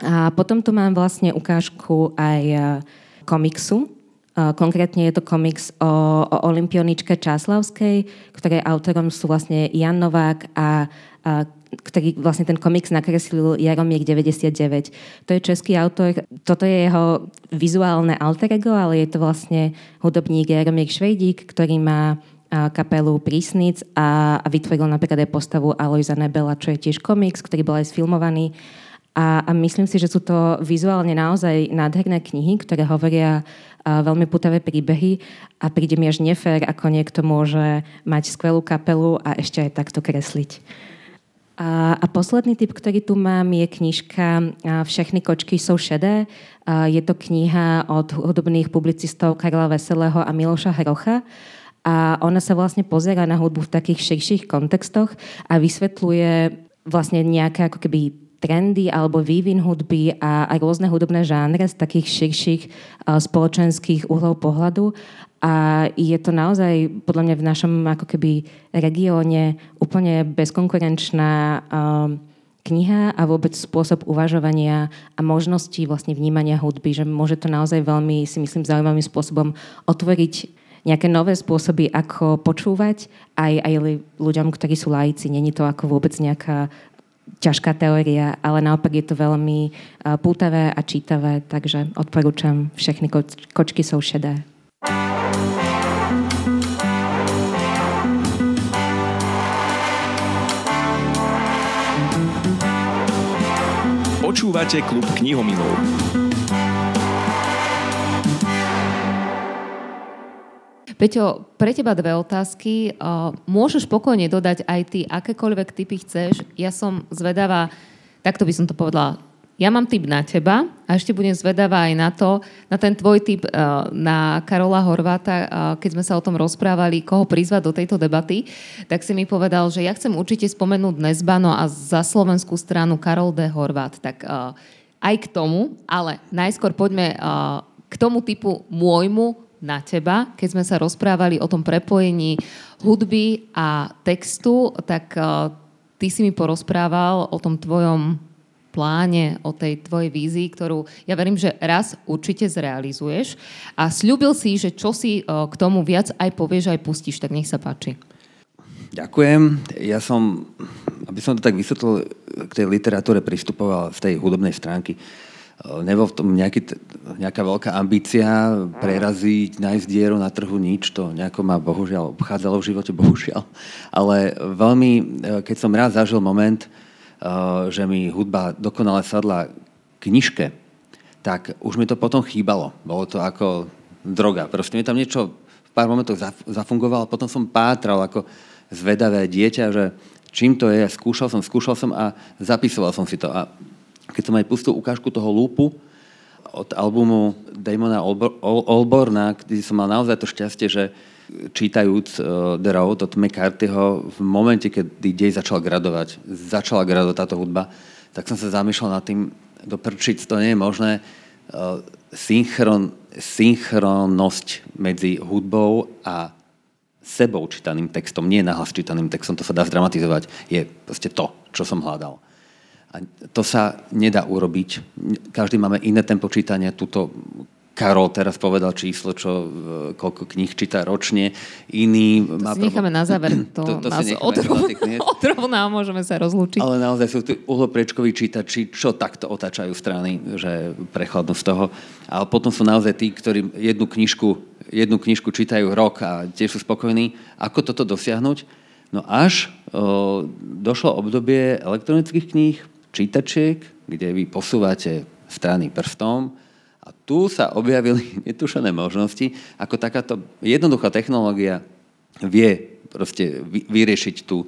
[0.04, 2.42] A potom tu mám vlastne ukážku aj
[3.24, 3.95] komiksu,
[4.36, 5.88] Konkrétne je to komiks o,
[6.28, 8.04] o olimpioničke Čáslavskej,
[8.36, 10.92] ktorej autorom sú vlastne Jan Novák a,
[11.24, 14.92] a ktorý vlastne ten komiks nakreslil Jaromír 99.
[15.28, 19.72] To je český autor, toto je jeho vizuálne alter ego, ale je to vlastne
[20.04, 22.20] hudobník Jaromír Švejdík, ktorý má
[22.72, 27.62] kapelu Prísnic a, a vytvoril napríklad aj postavu Alojza Nebela, čo je tiež komiks, ktorý
[27.66, 28.56] bol aj sfilmovaný.
[29.16, 33.48] A, a myslím si, že sú to vizuálne naozaj nádherné knihy, ktoré hovoria
[33.86, 35.22] veľmi putavé príbehy
[35.62, 40.02] a príde mi až nefér, ako niekto môže mať skvelú kapelu a ešte aj takto
[40.02, 40.60] kresliť.
[41.56, 44.28] A, a posledný typ, ktorý tu mám, je knižka
[44.84, 46.28] Všechny kočky sú šedé.
[46.68, 51.24] A je to kniha od hudobných publicistov Karla Veselého a Miloša Hrocha.
[51.86, 55.14] A ona sa vlastne pozera na hudbu v takých širších kontextoch
[55.48, 56.58] a vysvetľuje
[56.90, 62.06] vlastne nejaké ako keby trendy alebo vývin hudby a aj rôzne hudobné žánre z takých
[62.06, 62.62] širších
[63.10, 64.94] spoločenských uhlov pohľadu.
[65.42, 71.66] A je to naozaj podľa mňa v našom ako keby regióne úplne bezkonkurenčná
[72.66, 78.26] kniha a vôbec spôsob uvažovania a možností vlastne vnímania hudby, že môže to naozaj veľmi,
[78.26, 79.54] si myslím, zaujímavým spôsobom
[79.86, 83.74] otvoriť nejaké nové spôsoby, ako počúvať aj, aj
[84.22, 85.30] ľuďom, ktorí sú laici.
[85.30, 86.70] Není to ako vôbec nejaká
[87.40, 93.38] ťažká teória, ale naopak je to veľmi uh, pútavé a čítavé, takže odporúčam, všechny koč-
[93.54, 94.42] kočky sú šedé.
[104.22, 106.35] Počúvate klub knihomilov.
[110.96, 112.96] Peťo, pre teba dve otázky.
[113.52, 116.48] Môžeš pokojne dodať aj ty, akékoľvek typy chceš.
[116.56, 117.68] Ja som zvedavá,
[118.24, 119.20] takto by som to povedala,
[119.56, 123.24] ja mám tip na teba a ešte budem zvedavá aj na to, na ten tvoj
[123.24, 123.48] tip
[123.92, 125.48] na Karola Horváta,
[125.80, 128.48] keď sme sa o tom rozprávali, koho prizvať do tejto debaty,
[128.92, 133.32] tak si mi povedal, že ja chcem určite spomenúť Nezbano a za slovenskú stranu Karol
[133.32, 133.48] D.
[133.48, 133.96] Horvát.
[133.96, 134.28] Tak
[135.00, 137.16] aj k tomu, ale najskôr poďme
[137.88, 140.30] k tomu typu môjmu na teba.
[140.38, 142.38] Keď sme sa rozprávali o tom prepojení
[142.86, 145.50] hudby a textu, tak uh,
[145.98, 148.22] ty si mi porozprával o tom tvojom
[148.70, 153.40] pláne, o tej tvojej vízii, ktorú ja verím, že raz určite zrealizuješ.
[153.74, 157.34] A slúbil si, že čo si uh, k tomu viac aj povieš, aj pustíš, tak
[157.34, 157.98] nech sa páči.
[158.96, 159.76] Ďakujem.
[159.82, 160.48] Ja som,
[161.10, 162.08] aby som to tak vysvetlil,
[162.48, 164.96] k tej literatúre pristupoval z tej hudobnej stránky.
[164.96, 166.76] Eh, nebol v tom nejaký,
[167.16, 168.28] nejaká veľká ambícia
[168.84, 170.92] preraziť, nájsť dieru na trhu, nič.
[170.94, 173.48] To nejako ma bohužiaľ obchádzalo v živote, bohužiaľ.
[173.90, 175.04] Ale veľmi, eh,
[175.42, 176.70] keď som raz zažil moment, eh,
[177.72, 179.48] že mi hudba dokonale sadla
[180.04, 180.52] knižke,
[181.24, 182.76] tak už mi to potom chýbalo.
[182.86, 183.72] Bolo to ako
[184.06, 184.46] droga.
[184.46, 188.28] Proste mi tam niečo v pár momentoch zafungovalo, potom som pátral ako
[188.70, 189.84] zvedavé dieťa, že
[190.30, 193.32] čím to je, skúšal som, skúšal som a zapisoval som si to.
[193.32, 193.50] A
[194.14, 195.74] keď som aj pustil ukážku toho lúpu
[196.56, 198.00] od albumu Damona
[198.46, 200.84] Olborna, kde som mal naozaj to šťastie, že
[201.52, 207.36] čítajúc uh, The Road od McCarthyho v momente, keď DJ začal gradovať, začala gradovať táto
[207.36, 207.74] hudba,
[208.14, 209.34] tak som sa zamýšľal nad tým,
[209.66, 211.82] do prčic to nie je možné, uh,
[212.14, 216.30] synchron, synchronnosť medzi hudbou a
[217.06, 221.66] sebou čítaným textom, nie nahlas čítaným textom, to sa dá zdramatizovať, je proste to, čo
[221.66, 222.18] som hľadal.
[222.96, 223.04] A
[223.36, 224.96] to sa nedá urobiť.
[225.36, 226.72] Každý máme iné tempo čítania.
[226.72, 227.12] Tuto
[227.76, 229.48] Karol teraz povedal číslo, čo, e,
[230.00, 231.36] koľko kníh číta ročne.
[231.76, 232.56] Iný to má...
[232.56, 233.36] si necháme na záver.
[233.56, 234.08] To, to, to nás
[235.16, 236.60] odrovná a môžeme sa rozlúčiť.
[236.64, 241.64] Ale naozaj sú tu uhlopriečkoví čítači, čo takto otáčajú strany, že prechladnú z toho.
[242.08, 244.28] Ale potom sú naozaj tí, ktorí jednu knižku,
[244.72, 247.16] jednu knižku čítajú rok a tiež sú spokojní.
[247.40, 248.48] Ako toto dosiahnuť?
[248.92, 252.58] No až o, došlo obdobie elektronických kníh,
[252.96, 256.32] čítačiek, kde vy posúvate strany prstom
[256.80, 261.60] a tu sa objavili netušené možnosti, ako takáto jednoduchá technológia
[262.24, 264.48] vie proste vyriešiť tu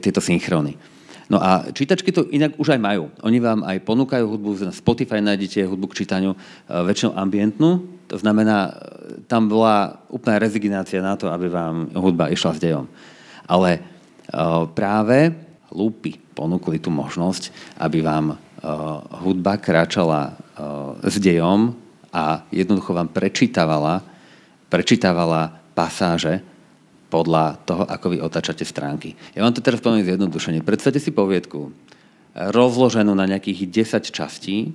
[0.00, 0.80] tieto synchrony.
[1.28, 3.12] No a čítačky to inak už aj majú.
[3.24, 6.38] Oni vám aj ponúkajú hudbu, na Spotify nájdete hudbu k čítaniu e,
[6.88, 8.72] väčšinou ambientnú, to znamená, e,
[9.28, 12.88] tam bola úplná rezignácia na to, aby vám hudba išla s dejom.
[13.44, 13.84] Ale
[14.72, 15.43] práve
[15.74, 17.50] lúpy ponúkli tú možnosť,
[17.82, 18.38] aby vám uh,
[19.26, 21.74] hudba kráčala uh, s dejom
[22.14, 24.00] a jednoducho vám prečítavala,
[24.70, 26.40] prečítavala pasáže
[27.10, 29.18] podľa toho, ako vy otačate stránky.
[29.34, 30.66] Ja vám to teraz poviem zjednodušene.
[30.66, 31.70] Predstavte si poviedku
[32.34, 34.74] rozloženú na nejakých 10 častí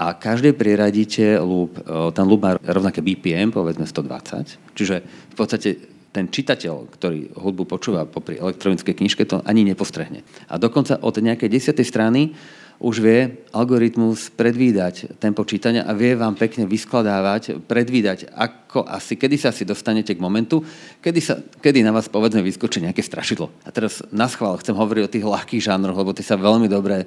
[0.00, 1.76] a každej priradíte lúb,
[2.16, 8.06] ten lúb má rovnaké BPM, povedzme 120, čiže v podstate ten čitateľ, ktorý hudbu počúva
[8.06, 10.22] popri elektronickej knižke, to ani nepostrehne.
[10.46, 12.30] A dokonca od nejakej desiatej strany
[12.82, 19.38] už vie algoritmus predvídať tempo čítania a vie vám pekne vyskladávať, predvídať, ako asi, kedy
[19.38, 20.60] sa asi dostanete k momentu,
[20.98, 23.46] kedy, sa, kedy na vás povedzme vyskočí nejaké strašidlo.
[23.62, 27.06] A teraz na schvál chcem hovoriť o tých ľahkých žánroch, lebo tie sa veľmi dobre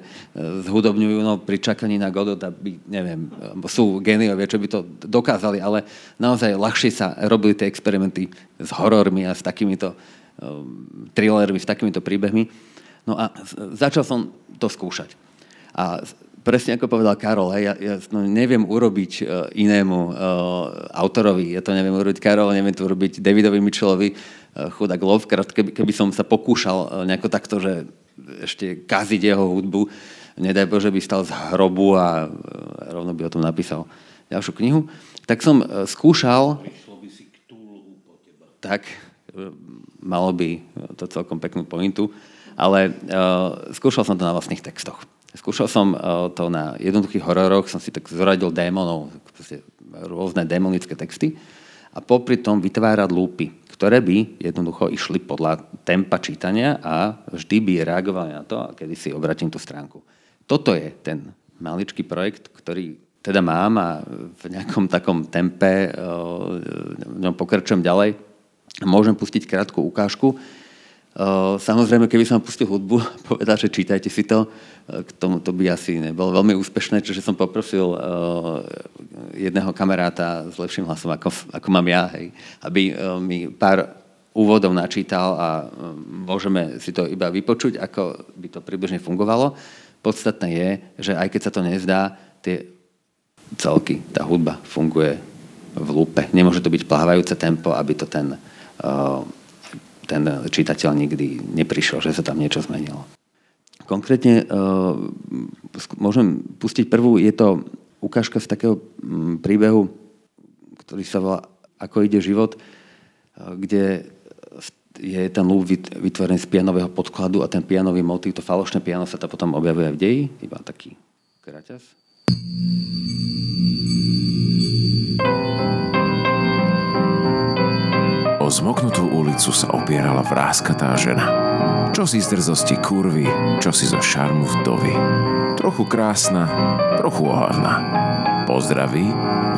[0.64, 3.28] zhudobňujú, no pri čakaní na Godot, aby, neviem,
[3.68, 5.84] sú geniovia, čo by to dokázali, ale
[6.16, 9.92] naozaj ľahšie sa robili tie experimenty s horormi a s takýmito
[10.40, 12.48] um, thrillermi, s takýmito príbehmi.
[13.04, 13.32] No a
[13.76, 15.27] začal som to skúšať.
[15.78, 16.02] A
[16.42, 20.14] presne ako povedal Karol, hej, ja, ja no, neviem urobiť uh, inému uh,
[20.90, 25.70] autorovi, ja to neviem urobiť Karol, neviem to urobiť Davidovi Mitchellovi, uh, chudák Lovecraft, keby,
[25.76, 27.86] keby som sa pokúšal uh, nejako takto, že
[28.42, 29.86] ešte kaziť jeho hudbu,
[30.40, 32.32] nedaj Bože by stal z hrobu a uh,
[32.90, 33.84] rovno by o tom napísal
[34.32, 34.80] ďalšiu knihu,
[35.28, 36.64] tak som uh, skúšal...
[36.64, 37.36] Prišlo by si k
[38.58, 39.52] Tak, uh,
[40.00, 40.64] malo by
[40.96, 42.08] to celkom peknú pointu,
[42.56, 45.04] ale uh, skúšal som to na vlastných textoch.
[45.36, 46.00] Skúšal som eh,
[46.32, 49.12] to na jednoduchých hororoch, som si tak zoradil démonov,
[50.08, 51.36] rôzne démonické texty
[51.92, 57.72] a popri tom vytvárať lúpy, ktoré by jednoducho išli podľa tempa čítania a vždy by
[57.88, 60.04] reagovali na to, kedy si obratím tú stránku.
[60.44, 67.34] Toto je ten maličký projekt, ktorý teda mám a v nejakom takom tempe v ňom
[67.34, 68.14] pokračujem ďalej.
[68.86, 70.38] Môžem pustiť krátku ukážku.
[71.58, 74.46] Samozrejme, keby som pustil hudbu, povedal, že čítajte si to,
[74.86, 77.92] k tomu to by asi nebolo veľmi úspešné, čiže som poprosil
[79.34, 82.30] jedného kamaráta s lepším hlasom, ako, ako mám ja, hej,
[82.62, 83.98] aby mi pár
[84.38, 85.48] úvodov načítal a
[86.06, 89.58] môžeme si to iba vypočuť, ako by to približne fungovalo.
[89.98, 90.68] Podstatné je,
[91.02, 92.70] že aj keď sa to nezdá, tie
[93.58, 95.18] celky, tá hudba funguje
[95.74, 96.22] v lúpe.
[96.30, 98.38] Nemôže to byť plávajúce tempo, aby to ten,
[98.78, 99.26] uh,
[100.08, 103.04] ten čitateľ nikdy neprišiel, že sa tam niečo zmenilo.
[103.84, 104.96] Konkrétne uh,
[106.00, 107.68] môžem pustiť prvú, je to
[108.00, 109.92] ukážka z takého mm, príbehu,
[110.80, 111.40] ktorý sa volá
[111.78, 114.08] Ako ide život, uh, kde
[114.98, 119.14] je ten lúp vytvorený z pianového podkladu a ten pianový motív, to falošné piano sa
[119.14, 120.98] to potom objavuje v deji, iba taký
[121.46, 122.87] kraťas.
[128.58, 131.30] Zmoknutú ulicu sa opierala vráskatá žena.
[131.94, 133.30] Čo si z drzosti kurvy,
[133.62, 134.94] čo si zo šarmu vdovy.
[135.54, 136.50] Trochu krásna,
[136.98, 137.74] trochu ohľadná.
[138.50, 139.06] Pozdraví,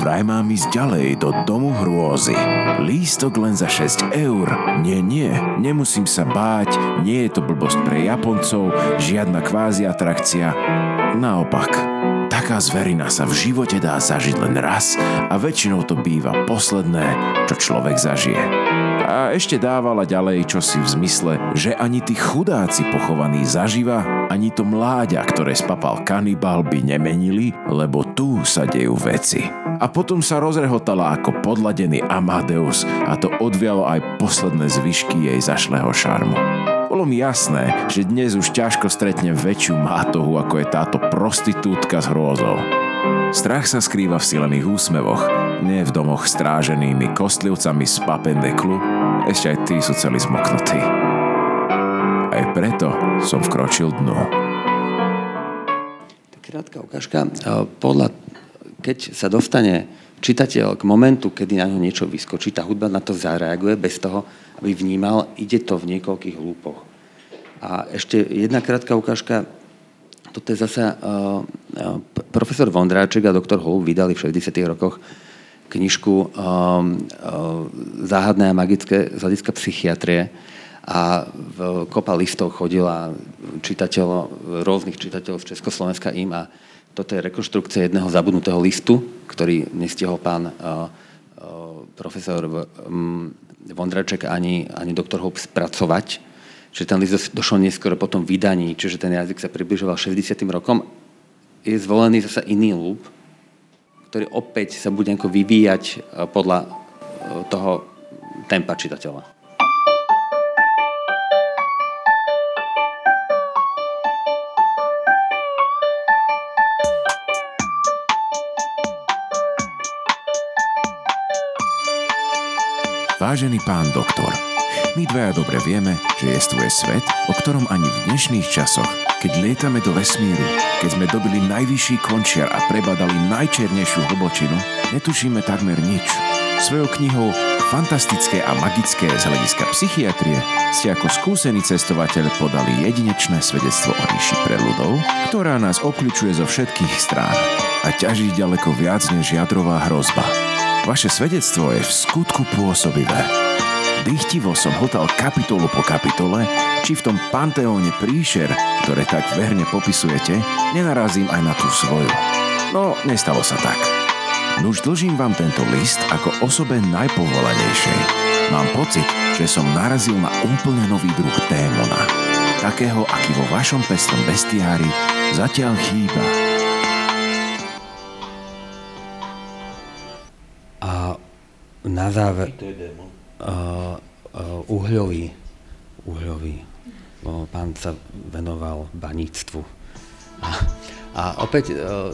[0.04, 2.36] vraj mám ísť ďalej do domu hrôzy.
[2.84, 4.52] Lístok len za 6 eur.
[4.84, 10.52] Nie, nie, nemusím sa báť, nie je to blbosť pre Japoncov, žiadna kvázi atrakcia.
[11.16, 11.72] Naopak,
[12.28, 17.16] taká zverina sa v živote dá zažiť len raz a väčšinou to býva posledné,
[17.48, 18.59] čo človek zažije
[19.10, 24.62] a ešte dávala ďalej čosi v zmysle, že ani tí chudáci pochovaní zaživa, ani to
[24.62, 29.42] mláďa, ktoré spapal kanibal by nemenili, lebo tu sa dejú veci.
[29.82, 35.90] A potom sa rozrehotala ako podladený Amadeus a to odvialo aj posledné zvyšky jej zašlého
[35.90, 36.36] šarmu.
[36.86, 42.06] Bolo mi jasné, že dnes už ťažko stretnem väčšiu mátohu, ako je táto prostitútka s
[42.06, 42.62] hrôzou.
[43.30, 45.22] Strach sa skrýva v silených úsmevoch,
[45.62, 50.80] nie v domoch stráženými kostlivcami z papendeklu, ešte aj tí sú celí zmoknutí.
[52.30, 52.88] Aj preto
[53.20, 54.16] som vkročil dnu.
[56.40, 57.28] Krátka ukážka.
[57.78, 58.10] Podľa,
[58.80, 59.86] keď sa dostane
[60.24, 64.24] čitateľ k momentu, kedy na ňo niečo vyskočí, tá hudba na to zareaguje bez toho,
[64.60, 66.80] aby vnímal, ide to v niekoľkých lúpoch.
[67.60, 69.44] A ešte jedna krátka ukážka
[70.30, 71.42] toto je zase uh,
[72.30, 74.54] profesor Vondráček a doktor Holu vydali v 60.
[74.62, 75.02] rokoch
[75.70, 77.70] knižku um, uh,
[78.02, 80.34] Záhadné a magické z hľadiska psychiatrie.
[80.82, 83.14] A v kopa listov chodila
[83.62, 86.50] čitateľov, rôznych čitateľov z Československa im a
[86.90, 88.98] toto je rekonštrukcia jedného zabudnutého listu,
[89.30, 96.30] ktorý nestihol pán uh, uh, profesor um, Vondraček ani, ani doktor Hope spracovať
[96.70, 100.38] že ten list došiel neskôr po tom vydaní, čiže ten jazyk sa približoval 60.
[100.54, 100.86] rokom,
[101.66, 103.02] je zvolený zase iný loop,
[104.10, 106.68] ktorý opäť sa bude vyvíjať e, podľa e,
[107.46, 107.86] toho
[108.50, 109.38] tempa čitateľa.
[123.20, 124.49] Vážený pán doktor,
[124.96, 128.88] my dvaja dobre vieme, že jestvuje svet, o ktorom ani v dnešných časoch,
[129.20, 130.44] keď lietame do vesmíru,
[130.80, 134.56] keď sme dobili najvyšší končiar a prebadali najčernejšiu hlbočinu,
[134.96, 136.06] netušíme takmer nič.
[136.60, 137.32] Svojou knihou
[137.70, 140.34] Fantastické a magické z hľadiska psychiatrie
[140.74, 144.98] ste ako skúsený cestovateľ podali jedinečné svedectvo o ríši preludov,
[145.30, 147.30] ktorá nás okľúčuje zo všetkých strán
[147.86, 150.26] a ťaží ďaleko viac než jadrová hrozba.
[150.82, 153.49] Vaše svedectvo je v skutku pôsobivé.
[154.00, 156.48] Dychtivo som hltal kapitolu po kapitole,
[156.88, 158.48] či v tom panteóne príšer,
[158.84, 160.40] ktoré tak verne popisujete,
[160.72, 162.08] nenarazím aj na tú svoju.
[162.72, 163.76] No, nestalo sa tak.
[164.64, 168.00] Nuž dlžím vám tento list ako osobe najpovolanejšej.
[168.48, 169.04] Mám pocit,
[169.36, 172.00] že som narazil na úplne nový druh témona.
[172.64, 174.88] Takého, aký vo vašom pestrom bestiári
[175.36, 176.24] zatiaľ chýba.
[180.80, 181.20] A
[181.84, 182.48] na záver...
[182.56, 185.32] To je démon uh, uh, uhľový,
[186.06, 186.56] uhľový.
[187.20, 187.92] No, pán sa
[188.32, 189.60] venoval baníctvu.
[190.40, 190.48] A,
[191.12, 192.12] a opäť uh,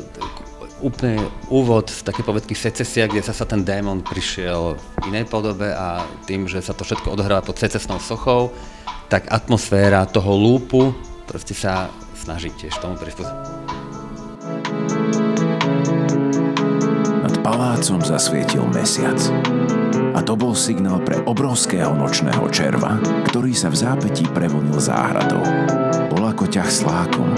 [0.83, 6.05] úplne úvod z také povedky secesia, kde sa ten démon prišiel v inej podobe a
[6.27, 8.53] tým, že sa to všetko odohráva pod secesnou sochou,
[9.07, 10.91] tak atmosféra toho lúpu
[11.27, 13.47] proste sa snaží tiež tomu prispôsobiť.
[17.27, 19.19] Nad palácom zasvietil mesiac
[20.17, 22.97] A to bol signál pre obrovského nočného červa,
[23.29, 25.45] ktorý sa v zápetí prevonil záhradou.
[26.09, 27.29] Bol ako ťah slákom,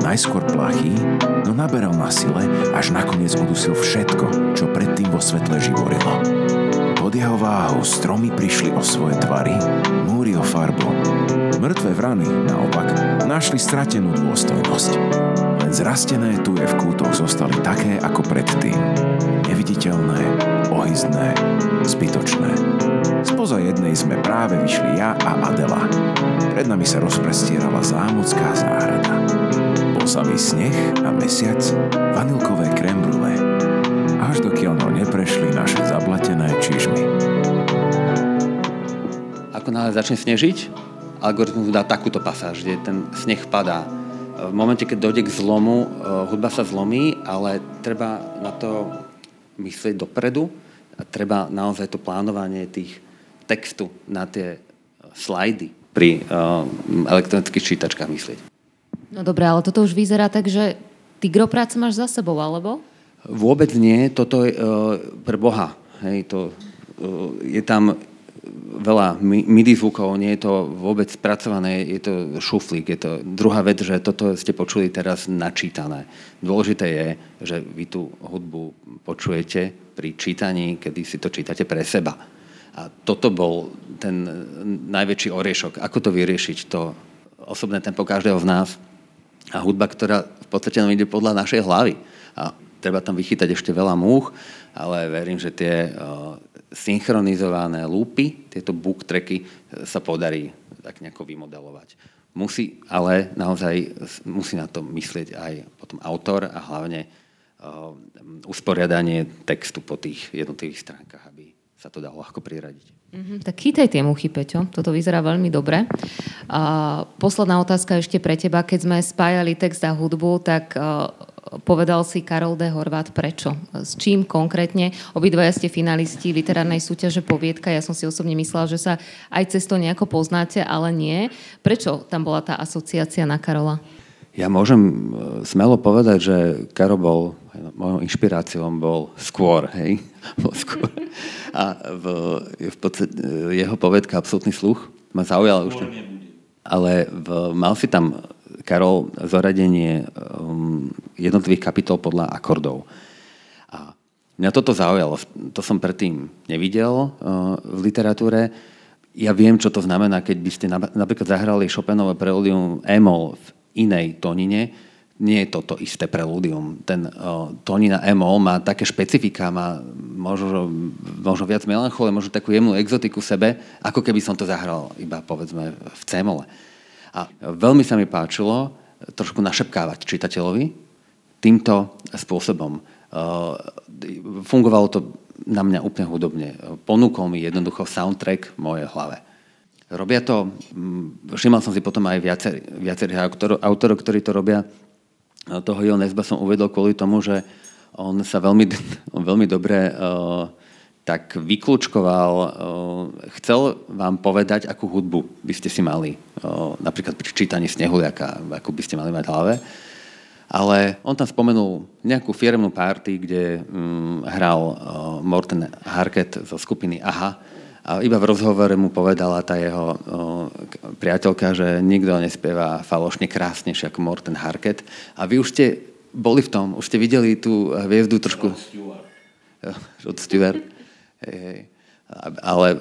[0.00, 0.96] najskôr plachý,
[1.44, 6.24] no naberal na sile, až nakoniec udusil všetko, čo predtým vo svetle živorilo.
[6.96, 9.52] Pod jeho váhou stromy prišli o svoje tvary,
[10.08, 10.88] múry o farbu.
[11.60, 12.96] Mŕtve vrany, naopak,
[13.28, 14.92] našli stratenú dôstojnosť.
[15.60, 18.74] Len zrastené tuje v kútoch zostali také ako predtým.
[19.46, 20.51] Neviditeľné,
[20.82, 21.30] ohyzné,
[21.86, 22.50] zbytočné.
[23.22, 25.86] Spoza jednej sme práve vyšli ja a Adela.
[26.58, 29.14] Pred nami sa rozprestierala zámocká záhrada.
[29.94, 30.74] Bol samý sneh
[31.06, 31.62] a mesiac,
[32.18, 33.38] vanilkové krem brulee.
[34.18, 37.02] Až dokiaľ no neprešli naše zablatené čižmy.
[39.54, 40.66] Ako náhle začne snežiť,
[41.22, 43.86] algoritmus dá takúto pasáž, kde ten sneh padá.
[44.34, 45.88] V momente, keď dojde k zlomu, eh,
[46.26, 48.90] hudba sa zlomí, ale treba na to
[49.62, 50.50] myslieť dopredu
[51.02, 53.02] a treba naozaj to plánovanie tých
[53.50, 54.58] textu na tie eh,
[55.18, 56.64] slajdy pri uh,
[57.04, 58.38] elektronických čítačkách myslieť.
[59.12, 60.80] No dobré, ale toto už vyzerá tak, že
[61.20, 62.80] ty groprác máš za sebou, alebo?
[63.28, 65.76] Vôbec nie, toto je uh, pre Boha.
[66.00, 68.00] Hej, to, uh, je tam
[68.80, 72.88] veľa MIDI zvukov, nie je to vôbec spracované, je to šuflík.
[72.88, 76.08] Je to druhá vec, že toto ste počuli teraz načítané.
[76.40, 77.08] Dôležité je,
[77.44, 78.72] že vy tú hudbu
[79.04, 82.16] počujete pri čítaní, kedy si to čítate pre seba.
[82.72, 83.68] A toto bol
[84.00, 84.24] ten
[84.88, 85.72] najväčší oriešok.
[85.84, 86.58] Ako to vyriešiť?
[86.72, 86.96] To
[87.44, 88.68] osobné tempo každého z nás
[89.52, 91.94] a hudba, ktorá v podstate nám ide podľa našej hlavy.
[92.32, 94.32] A treba tam vychytať ešte veľa múch,
[94.72, 95.92] ale verím, že tie
[96.72, 99.44] synchronizované lúpy, tieto book tracky
[99.84, 100.48] sa podarí
[100.80, 101.94] tak nejako vymodelovať.
[102.32, 103.92] Musí, ale naozaj
[104.24, 107.04] musí na to myslieť aj potom autor a hlavne
[108.46, 112.86] usporiadanie textu po tých jednotlivých stránkach, aby sa to dalo ľahko priradiť.
[113.12, 114.70] Mm-hmm, tak chytaj tie muchy, Peťo.
[114.70, 115.84] Toto vyzerá veľmi dobre.
[116.46, 116.60] A
[117.18, 118.62] posledná otázka ešte pre teba.
[118.62, 121.12] Keď sme spájali text a hudbu, tak uh,
[121.66, 122.72] povedal si Karol D.
[122.72, 123.52] Horvát prečo.
[123.76, 124.96] S čím konkrétne?
[125.12, 127.68] Obidvaja ste finalisti literárnej súťaže Poviedka.
[127.68, 128.96] Ja som si osobne myslela, že sa
[129.28, 131.28] aj cez to nejako poznáte, ale nie.
[131.60, 133.82] Prečo tam bola tá asociácia na Karola?
[134.32, 134.92] Ja môžem e,
[135.44, 136.36] smelo povedať, že
[136.72, 137.20] Karol bol,
[137.76, 140.00] mojou inšpiráciou bol skôr, hej?
[140.40, 140.88] Bol skôr.
[141.52, 142.04] A v,
[142.56, 145.84] v podstate, e, jeho povedka Absolutný sluch ma zaujala už.
[146.64, 148.24] Ale v, mal si tam
[148.64, 150.06] Karol zoradenie
[150.38, 152.86] um, jednotlivých kapitol podľa akordov.
[153.68, 153.92] A
[154.38, 155.18] mňa toto zaujalo.
[155.52, 158.54] To som predtým nevidel uh, v literatúre.
[159.12, 163.46] Ja viem, čo to znamená, keď by ste napríklad zahrali Chopinové preludium E-moll v
[163.76, 164.72] inej tónine,
[165.22, 166.82] nie je toto isté preludium.
[166.82, 169.78] Ten uh, tónina E-moll má také špecifika, má
[170.18, 170.66] možno,
[171.22, 173.48] možno viac melancholie, možno takú jemnú exotiku v sebe,
[173.86, 176.44] ako keby som to zahral iba povedzme v C-mole.
[177.14, 178.74] A veľmi sa mi páčilo
[179.14, 180.74] trošku našepkávať čitateľovi
[181.38, 182.82] týmto spôsobom.
[183.12, 183.54] Uh,
[184.42, 184.98] fungovalo to
[185.46, 186.48] na mňa úplne hudobne.
[186.82, 189.22] Ponúkol mi jednoducho soundtrack v mojej hlave.
[189.92, 193.28] Robia to, mm, všimol som si potom aj viacer, viacerých
[193.60, 194.64] autorov, ktorí to robia.
[195.44, 197.44] Toho Jon Nesba som uvedol kvôli tomu, že
[197.92, 198.64] on sa veľmi,
[199.16, 200.48] on veľmi dobre uh,
[201.02, 202.54] tak vyklúčkoval,
[203.42, 206.14] chcel vám povedať, akú hudbu by ste si mali,
[206.78, 209.54] napríklad pri čítaní Snehuliaka, akú by ste mali mať v hlave.
[210.46, 214.60] Ale on tam spomenul nejakú firmnú party, kde mm, hral
[215.26, 217.40] Morten Harket zo skupiny AHA
[217.82, 219.98] a iba v rozhovore mu povedala tá jeho
[221.02, 224.86] priateľka, že nikto nespieva falošne krásnejšie ako Morten Harket.
[225.18, 225.82] A vy už ste
[226.14, 228.54] boli v tom, už ste videli tú hviezdu trošku...
[230.02, 230.58] Rod Stewart.
[231.22, 231.60] Hej, hej.
[232.42, 232.74] Ale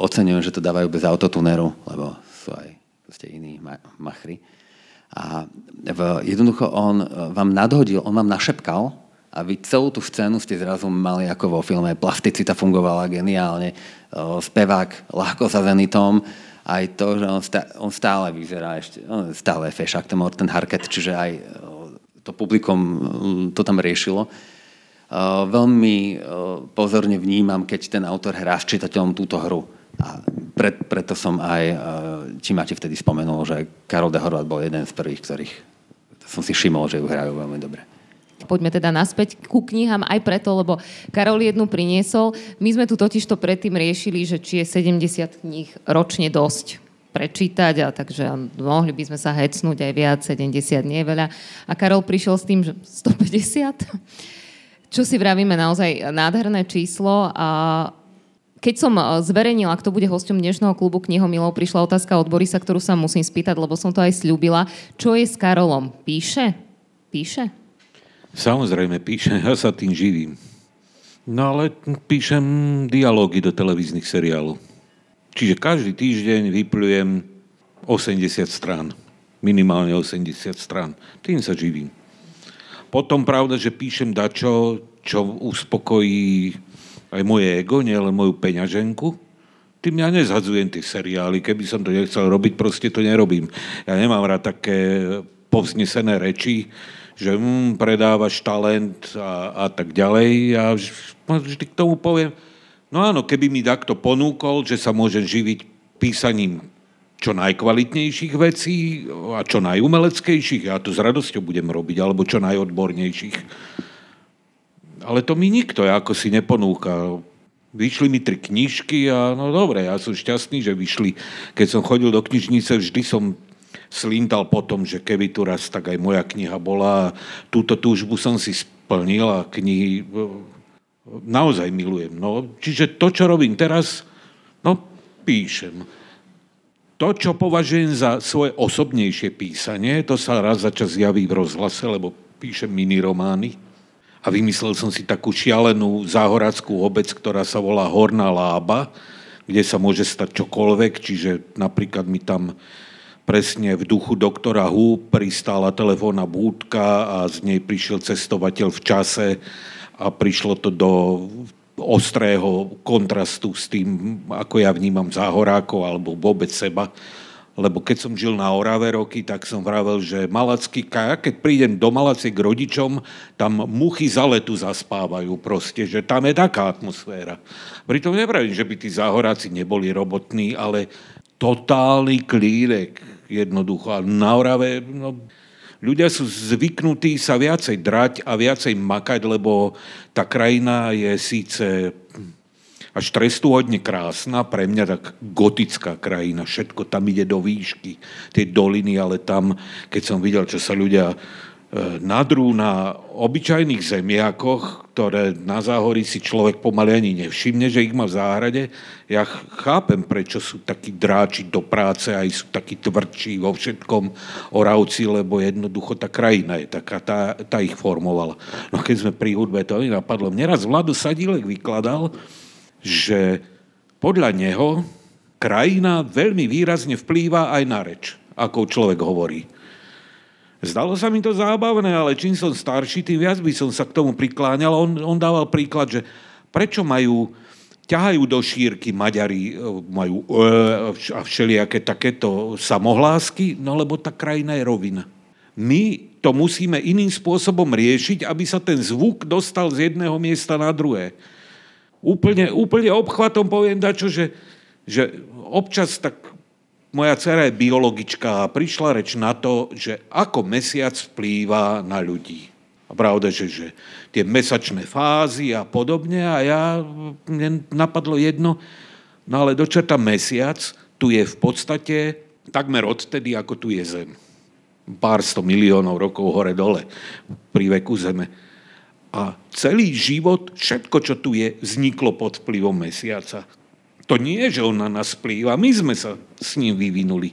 [0.00, 2.72] oceňujem, že to dávajú bez autotuneru, lebo sú aj
[3.04, 3.60] proste iní
[4.00, 4.40] machry.
[5.12, 5.44] A
[5.76, 7.04] v, jednoducho on
[7.36, 8.96] vám nadhodil, on vám našepkal
[9.32, 11.96] a vy celú tú scénu ste zrazu mali ako vo filme.
[11.96, 13.72] Plasticita fungovala geniálne,
[14.14, 16.20] spevák ľahko za zenitom,
[16.68, 20.52] aj to, že on, stále, on stále vyzerá ešte, on stále je fešák, ten Morten
[20.52, 21.30] Harket, čiže aj
[22.22, 22.80] to publikum
[23.56, 24.28] to tam riešilo.
[25.48, 26.22] Veľmi
[26.76, 29.66] pozorne vnímam, keď ten autor hrá s čitateľom túto hru.
[30.00, 30.24] A
[30.56, 31.64] pre, preto som aj,
[32.40, 35.54] či máte vtedy spomenul, že Karol de Horvat bol jeden z prvých, ktorých
[36.24, 37.91] som si všimol, že ju hrajú veľmi dobre.
[38.52, 40.76] Poďme teda naspäť ku knihám aj preto, lebo
[41.08, 42.36] Karol jednu priniesol.
[42.60, 46.84] My sme tu totiž to predtým riešili, že či je 70 kníh ročne dosť
[47.16, 51.32] prečítať, a takže mohli by sme sa hecnúť aj viac, 70 nie je veľa.
[51.64, 53.88] A Karol prišiel s tým, že 150
[54.92, 57.48] čo si vravíme naozaj nádherné číslo a
[58.62, 62.78] Keď som e, zverejnila, kto bude hosťom dnešného klubu knihomilov, prišla otázka od Borisa, ktorú
[62.78, 64.70] sa musím spýtať, lebo som to aj slúbila.
[64.94, 65.90] Čo je s Karolom?
[66.06, 66.54] Píše?
[67.10, 67.50] Píše?
[68.32, 70.40] Samozrejme, píšem, ja sa tým živím.
[71.28, 71.70] No ale
[72.08, 72.42] píšem
[72.90, 74.58] dialógy do televíznych seriálov.
[75.32, 77.24] Čiže každý týždeň vyplujem
[77.86, 78.92] 80 strán.
[79.42, 80.98] Minimálne 80 strán.
[81.22, 81.88] Tým sa živím.
[82.92, 86.52] Potom pravda, že píšem dačo, čo uspokojí
[87.12, 89.16] aj moje ego, nie len moju peňaženku.
[89.82, 91.42] Tým ja nezhadzujem tie seriály.
[91.42, 93.50] Keby som to nechcel robiť, proste to nerobím.
[93.82, 95.02] Ja nemám rád také
[95.50, 96.70] povznesené reči,
[97.16, 100.30] že hm, predávaš talent a, a tak ďalej.
[100.56, 100.72] Ja
[101.28, 102.32] vždy k tomu poviem,
[102.88, 105.64] no áno, keby mi takto ponúkol, že sa môžem živiť
[106.02, 106.72] písaním
[107.22, 109.06] čo najkvalitnejších vecí
[109.38, 113.36] a čo najumeleckejších, ja to s radosťou budem robiť, alebo čo najodbornejších.
[115.06, 117.22] Ale to mi nikto ako si neponúka.
[117.72, 121.14] Vyšli mi tri knižky a no dobre, ja som šťastný, že vyšli.
[121.54, 123.38] Keď som chodil do knižnice, vždy som
[123.92, 127.12] slintal potom, že keby tu raz tak aj moja kniha bola.
[127.52, 130.08] Túto túžbu som si splnil a knihy
[131.28, 132.16] naozaj milujem.
[132.16, 134.08] No, čiže to, čo robím teraz,
[134.64, 134.80] no
[135.28, 135.84] píšem
[137.02, 141.82] to, čo považujem za svoje osobnejšie písanie, to sa raz za čas javí v rozhlase,
[141.82, 143.58] lebo píšem miniromány.
[144.22, 148.94] A vymyslel som si takú šialenú záhorackú obec, ktorá sa volá Horná Lába,
[149.50, 152.54] kde sa môže stať čokoľvek, čiže napríklad mi tam
[153.22, 159.28] presne v duchu doktora Hu pristála telefónna búdka a z nej prišiel cestovateľ v čase
[159.98, 160.92] a prišlo to do
[161.78, 166.90] ostrého kontrastu s tým, ako ja vnímam záhorákov alebo vôbec seba.
[167.52, 171.92] Lebo keď som žil na Orave roky, tak som vravel, že malacky, keď prídem do
[171.92, 173.04] Malacie k rodičom,
[173.36, 177.36] tam muchy za letu zaspávajú proste, že tam je taká atmosféra.
[177.84, 180.88] Pritom nepravím, že by tí záhoráci neboli robotní, ale
[181.42, 183.90] totálny klírek jednoducho.
[183.90, 185.26] A na Orave, no,
[185.82, 189.74] ľudia sú zvyknutí sa viacej drať a viacej makať, lebo
[190.14, 191.90] tá krajina je síce
[192.92, 197.96] až trestuhodne krásna, pre mňa tak gotická krajina, všetko tam ide do výšky,
[198.36, 199.56] tie doliny, ale tam,
[199.88, 201.16] keď som videl, čo sa ľudia
[202.04, 208.04] nadrú na obyčajných zemiakoch, ktoré na záhorí si človek pomaly ani nevšimne, že ich má
[208.04, 208.62] v záhrade.
[209.08, 209.24] Ja
[209.56, 214.12] chápem, prečo sú takí dráči do práce, aj sú takí tvrdší vo všetkom
[214.52, 218.36] oravci, lebo jednoducho tá krajina je taká, tá, tá ich formovala.
[218.68, 220.28] No keď sme pri hudbe, to mi napadlo.
[220.28, 222.12] Mne raz Vladu Sadílek vykladal,
[222.84, 223.40] že
[223.96, 224.84] podľa neho
[225.40, 229.61] krajina veľmi výrazne vplýva aj na reč, ako človek hovorí.
[230.62, 233.98] Zdalo sa mi to zábavné, ale čím som starší, tým viac by som sa k
[233.98, 234.70] tomu prikláňal.
[234.70, 236.00] On, on dával príklad, že
[236.54, 237.34] prečo majú,
[237.90, 240.46] ťahajú do šírky Maďari, e, majú e,
[241.18, 245.02] a všelijaké takéto samohlásky, no lebo tá krajina je rovina.
[245.58, 250.70] My to musíme iným spôsobom riešiť, aby sa ten zvuk dostal z jedného miesta na
[250.70, 251.10] druhé.
[251.98, 254.30] Úplne, úplne obchvatom poviem dačo, že,
[254.86, 255.10] že
[255.50, 256.31] občas tak
[256.92, 262.52] moja dcera je biologička a prišla reč na to, že ako mesiac vplýva na ľudí.
[262.86, 263.66] A pravda, že, že
[264.12, 266.62] tie mesačné fázy a podobne a ja,
[267.24, 268.60] mne napadlo jedno,
[269.24, 270.60] no ale dočerta mesiac
[271.00, 271.96] tu je v podstate
[272.52, 274.12] takmer odtedy, ako tu je Zem.
[275.00, 276.84] Pár sto miliónov rokov hore-dole
[277.54, 278.28] pri veku Zeme.
[279.12, 283.44] A celý život, všetko, čo tu je, vzniklo pod vplyvom mesiaca.
[284.12, 287.32] To nie je, že on na nás plýva, my sme sa s ním vyvinuli.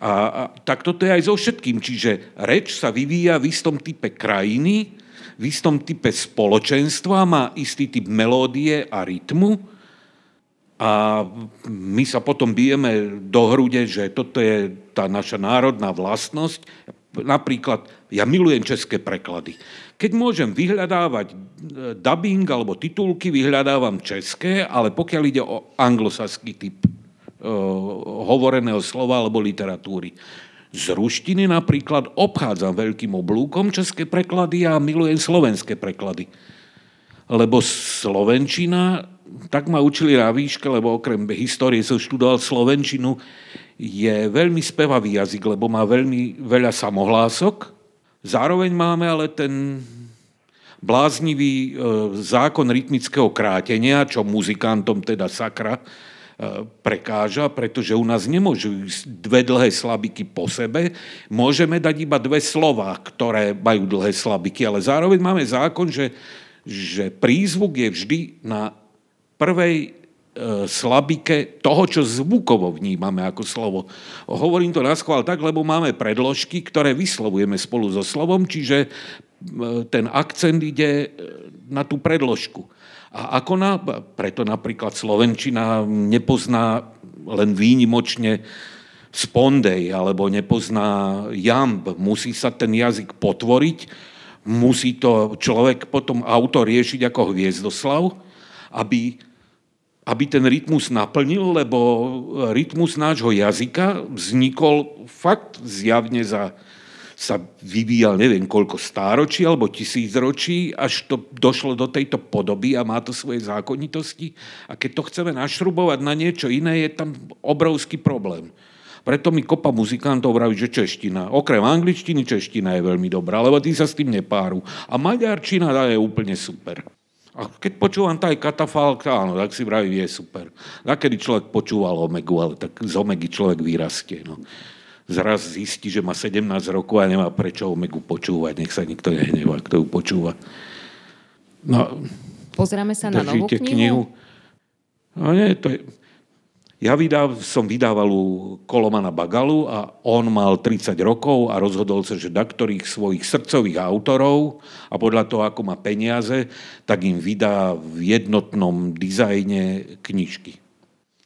[0.00, 1.84] A, a tak toto je aj so všetkým.
[1.84, 4.96] Čiže reč sa vyvíja v istom type krajiny,
[5.36, 9.60] v istom type spoločenstva, má istý typ melódie a rytmu
[10.78, 11.26] a
[11.66, 16.62] my sa potom bijeme do hrude, že toto je tá naša národná vlastnosť.
[17.18, 19.58] Napríklad, ja milujem české preklady.
[19.98, 21.36] Keď môžem vyhľadávať e,
[21.98, 27.50] dubbing alebo titulky, vyhľadávam české, ale pokiaľ ide o anglosaský typ uh,
[28.30, 30.14] hovoreného slova alebo literatúry.
[30.70, 36.30] Z ruštiny napríklad obchádzam veľkým oblúkom české preklady a milujem slovenské preklady.
[37.26, 39.02] Lebo slovenčina,
[39.50, 43.18] tak ma učili na výške, lebo okrem histórie som študoval slovenčinu,
[43.78, 47.77] je veľmi spevavý jazyk, lebo má veľmi veľa samohlások,
[48.22, 49.82] Zároveň máme ale ten
[50.78, 51.70] bláznivý e,
[52.22, 55.82] zákon rytmického krátenia, čo muzikantom teda sakra e,
[56.82, 60.94] prekáža, pretože u nás nemôžu ísť dve dlhé slabiky po sebe.
[61.26, 66.14] Môžeme dať iba dve slova, ktoré majú dlhé slabiky, ale zároveň máme zákon, že,
[66.62, 68.70] že prízvuk je vždy na
[69.34, 69.97] prvej
[70.70, 73.80] slabike toho, čo zvukovo vnímame ako slovo.
[74.30, 78.88] Hovorím to na schvál tak, lebo máme predložky, ktoré vyslovujeme spolu so slovom, čiže e,
[79.90, 81.10] ten akcent ide
[81.68, 82.70] na tú predložku.
[83.08, 83.80] A ako na,
[84.14, 86.92] preto napríklad Slovenčina nepozná
[87.24, 88.44] len výnimočne
[89.08, 91.96] spondej alebo nepozná jamb.
[91.96, 93.78] Musí sa ten jazyk potvoriť,
[94.44, 98.12] musí to človek potom auto riešiť ako Hviezdoslav,
[98.76, 99.16] aby,
[100.08, 101.78] aby ten rytmus naplnil, lebo
[102.56, 106.56] rytmus nášho jazyka vznikol fakt zjavne za
[107.18, 107.34] sa
[107.66, 113.10] vyvíjal neviem koľko stáročí alebo tisícročí, až to došlo do tejto podoby a má to
[113.10, 114.38] svoje zákonitosti.
[114.70, 118.54] A keď to chceme našrubovať na niečo iné, je tam obrovský problém.
[119.02, 121.34] Preto mi kopa muzikantov vraví, že čeština.
[121.34, 124.62] Okrem angličtiny čeština je veľmi dobrá, lebo tí sa s tým nepáru.
[124.86, 126.86] A maďarčina je úplne super.
[127.38, 130.50] A keď počúvam taj katafalk, áno, tak si vraví, je super.
[130.82, 134.26] A kedy človek počúval Omegu, ale tak z Omegy človek vyrastie.
[134.26, 134.42] No
[135.08, 138.60] zraz zistí, že má 17 rokov a nemá prečo Omegu počúvať.
[138.60, 140.36] Nech sa nikto nehnevá, kto ju počúva.
[141.64, 142.04] No,
[142.52, 143.64] Pozrieme sa na novú knihu?
[143.64, 144.02] knihu.
[145.16, 145.78] No nie, to je...
[146.78, 152.14] Ja vydáv, som vydával u Kolomana Bagalu a on mal 30 rokov a rozhodol sa,
[152.14, 156.46] že da ktorých svojich srdcových autorov a podľa toho, ako má peniaze,
[156.86, 160.62] tak im vydá v jednotnom dizajne knižky.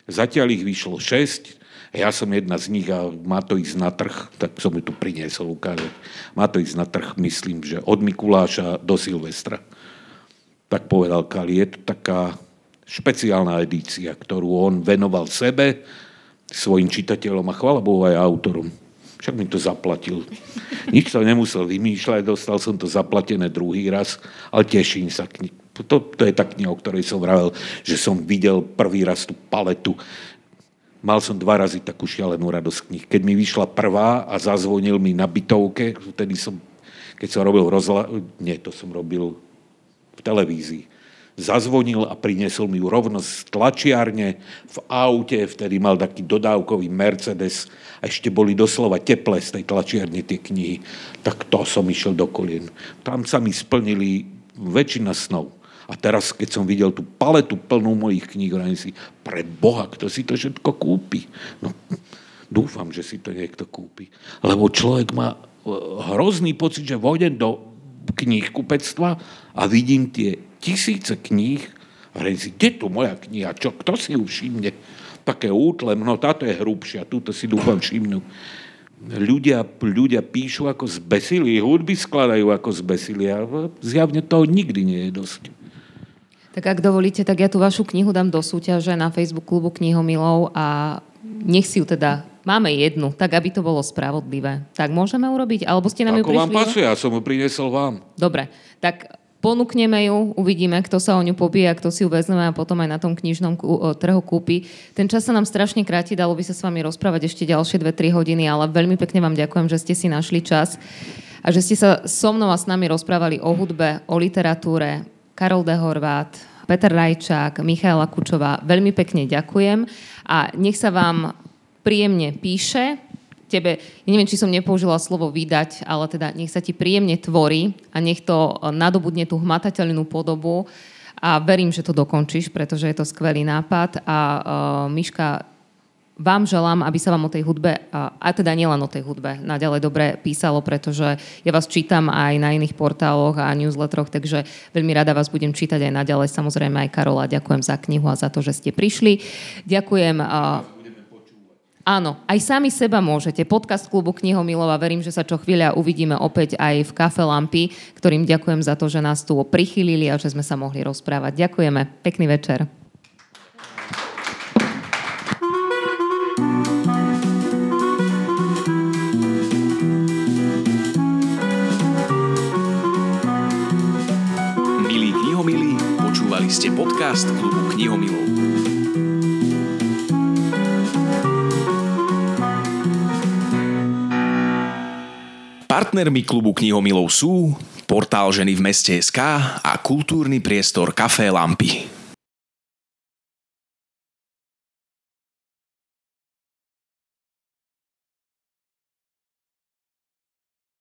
[0.08, 1.60] Zatiaľ ich vyšlo 6,
[1.92, 4.96] ja som jedna z nich a má to ísť na trh, tak som ju tu
[4.96, 5.92] priniesol ukázať.
[6.32, 9.60] Má to ísť na trh, myslím, že od Mikuláša do Silvestra.
[10.72, 12.40] Tak povedal Kali, je to taká
[12.92, 15.80] špeciálna edícia, ktorú on venoval sebe,
[16.52, 18.68] svojim čitateľom a chvala Bohu aj autorom.
[19.16, 20.26] Však mi to zaplatil.
[20.92, 24.20] Nič to nemusel vymýšľať, dostal som to zaplatené druhý raz,
[24.52, 25.24] ale teším sa.
[25.72, 29.32] To, to je tá kniha, o ktorej som vravel, že som videl prvý raz tú
[29.32, 29.96] paletu
[31.02, 33.04] Mal som dva razy takú šialenú radosť knih.
[33.10, 36.62] Keď mi vyšla prvá a zazvonil mi na bytovke, vtedy som,
[37.18, 38.06] keď som robil rozhla...
[38.38, 39.34] Nie, to som robil
[40.14, 40.86] v televízii.
[41.32, 44.36] Zazvonil a priniesol mi ju rovno z tlačiarne
[44.68, 47.72] v aute, vtedy mal taký dodávkový Mercedes
[48.04, 50.84] a ešte boli doslova teplé z tej tlačiarne tie knihy.
[51.24, 52.68] Tak to som išiel do kolien.
[53.00, 54.28] Tam sa mi splnili
[54.60, 55.56] väčšina snov.
[55.88, 58.94] A teraz, keď som videl tú paletu plnú mojich kníh, hovorím si,
[59.24, 61.26] pre Boha, kto si to všetko kúpi?
[61.64, 61.74] No,
[62.52, 64.12] dúfam, že si to niekto kúpi.
[64.44, 65.38] Lebo človek má e,
[66.12, 67.72] hrozný pocit, že vôjdem do
[68.14, 69.10] knihkupectva
[69.56, 71.66] a vidím tie tisíce kníh
[72.14, 73.58] a hovorím si, kde tu moja kniha?
[73.58, 74.70] Čo, kto si ju všimne?
[75.26, 78.22] Také útle, no táto je hrubšia, túto si dúfam všimnú
[79.02, 83.42] ľudia, ľudia píšu ako zbesili, hudby skladajú ako zbesili a
[83.82, 85.42] zjavne toho nikdy nie je dosť.
[86.52, 90.52] Tak ak dovolíte, tak ja tú vašu knihu dám do súťaže na Facebook klubu knihomilov
[90.54, 94.66] a nech si ju teda Máme jednu, tak aby to bolo spravodlivé.
[94.74, 95.62] Tak môžeme urobiť?
[95.62, 96.42] Alebo ste nám Ako ju prišli?
[96.42, 98.02] vám pasuje, ja som ju priniesol vám.
[98.18, 98.50] Dobre,
[98.82, 102.54] tak ponúkneme ju, uvidíme, kto sa o ňu pobije a kto si ju vezme a
[102.54, 103.58] potom aj na tom knižnom
[103.98, 104.70] trhu kúpi.
[104.94, 108.14] Ten čas sa nám strašne kráti, dalo by sa s vami rozprávať ešte ďalšie 2-3
[108.14, 110.78] hodiny, ale veľmi pekne vám ďakujem, že ste si našli čas
[111.42, 115.02] a že ste sa so mnou a s nami rozprávali o hudbe, o literatúre,
[115.34, 116.30] Karol de Horvát,
[116.70, 118.62] Peter Rajčák, Michaela Kučová.
[118.62, 119.82] Veľmi pekne ďakujem
[120.30, 121.34] a nech sa vám
[121.82, 123.02] príjemne píše.
[123.52, 123.76] Tebe,
[124.08, 128.24] neviem, či som nepoužila slovo vydať, ale teda nech sa ti príjemne tvorí a nech
[128.24, 130.64] to nadobudne tú hmatateľnú podobu
[131.20, 134.40] a verím, že to dokončíš, pretože je to skvelý nápad a uh,
[134.88, 135.52] Miška,
[136.22, 139.80] vám želám, aby sa vám o tej hudbe, a teda nielen o tej hudbe, naďalej
[139.80, 144.44] dobre písalo, pretože ja vás čítam aj na iných portáloch a newsletteroch, takže
[144.76, 146.28] veľmi rada vás budem čítať aj naďalej.
[146.30, 149.24] Samozrejme aj Karola, ďakujem za knihu a za to, že ste prišli.
[149.64, 150.20] Ďakujem.
[151.82, 153.42] Áno, aj sami seba môžete.
[153.42, 157.74] Podcast klubu Knihomilov a verím, že sa čo chvíľa uvidíme opäť aj v Kafe Lampy,
[157.98, 161.42] ktorým ďakujem za to, že nás tu prichylili a že sme sa mohli rozprávať.
[161.42, 162.06] Ďakujeme.
[162.06, 162.70] Pekný večer.
[176.52, 178.61] ste podcast klubu knihomilov.
[185.72, 187.56] Partnermi klubu knihomilov sú
[187.88, 189.24] portál ženy v meste SK
[189.64, 192.01] a kultúrny priestor Café Lampy.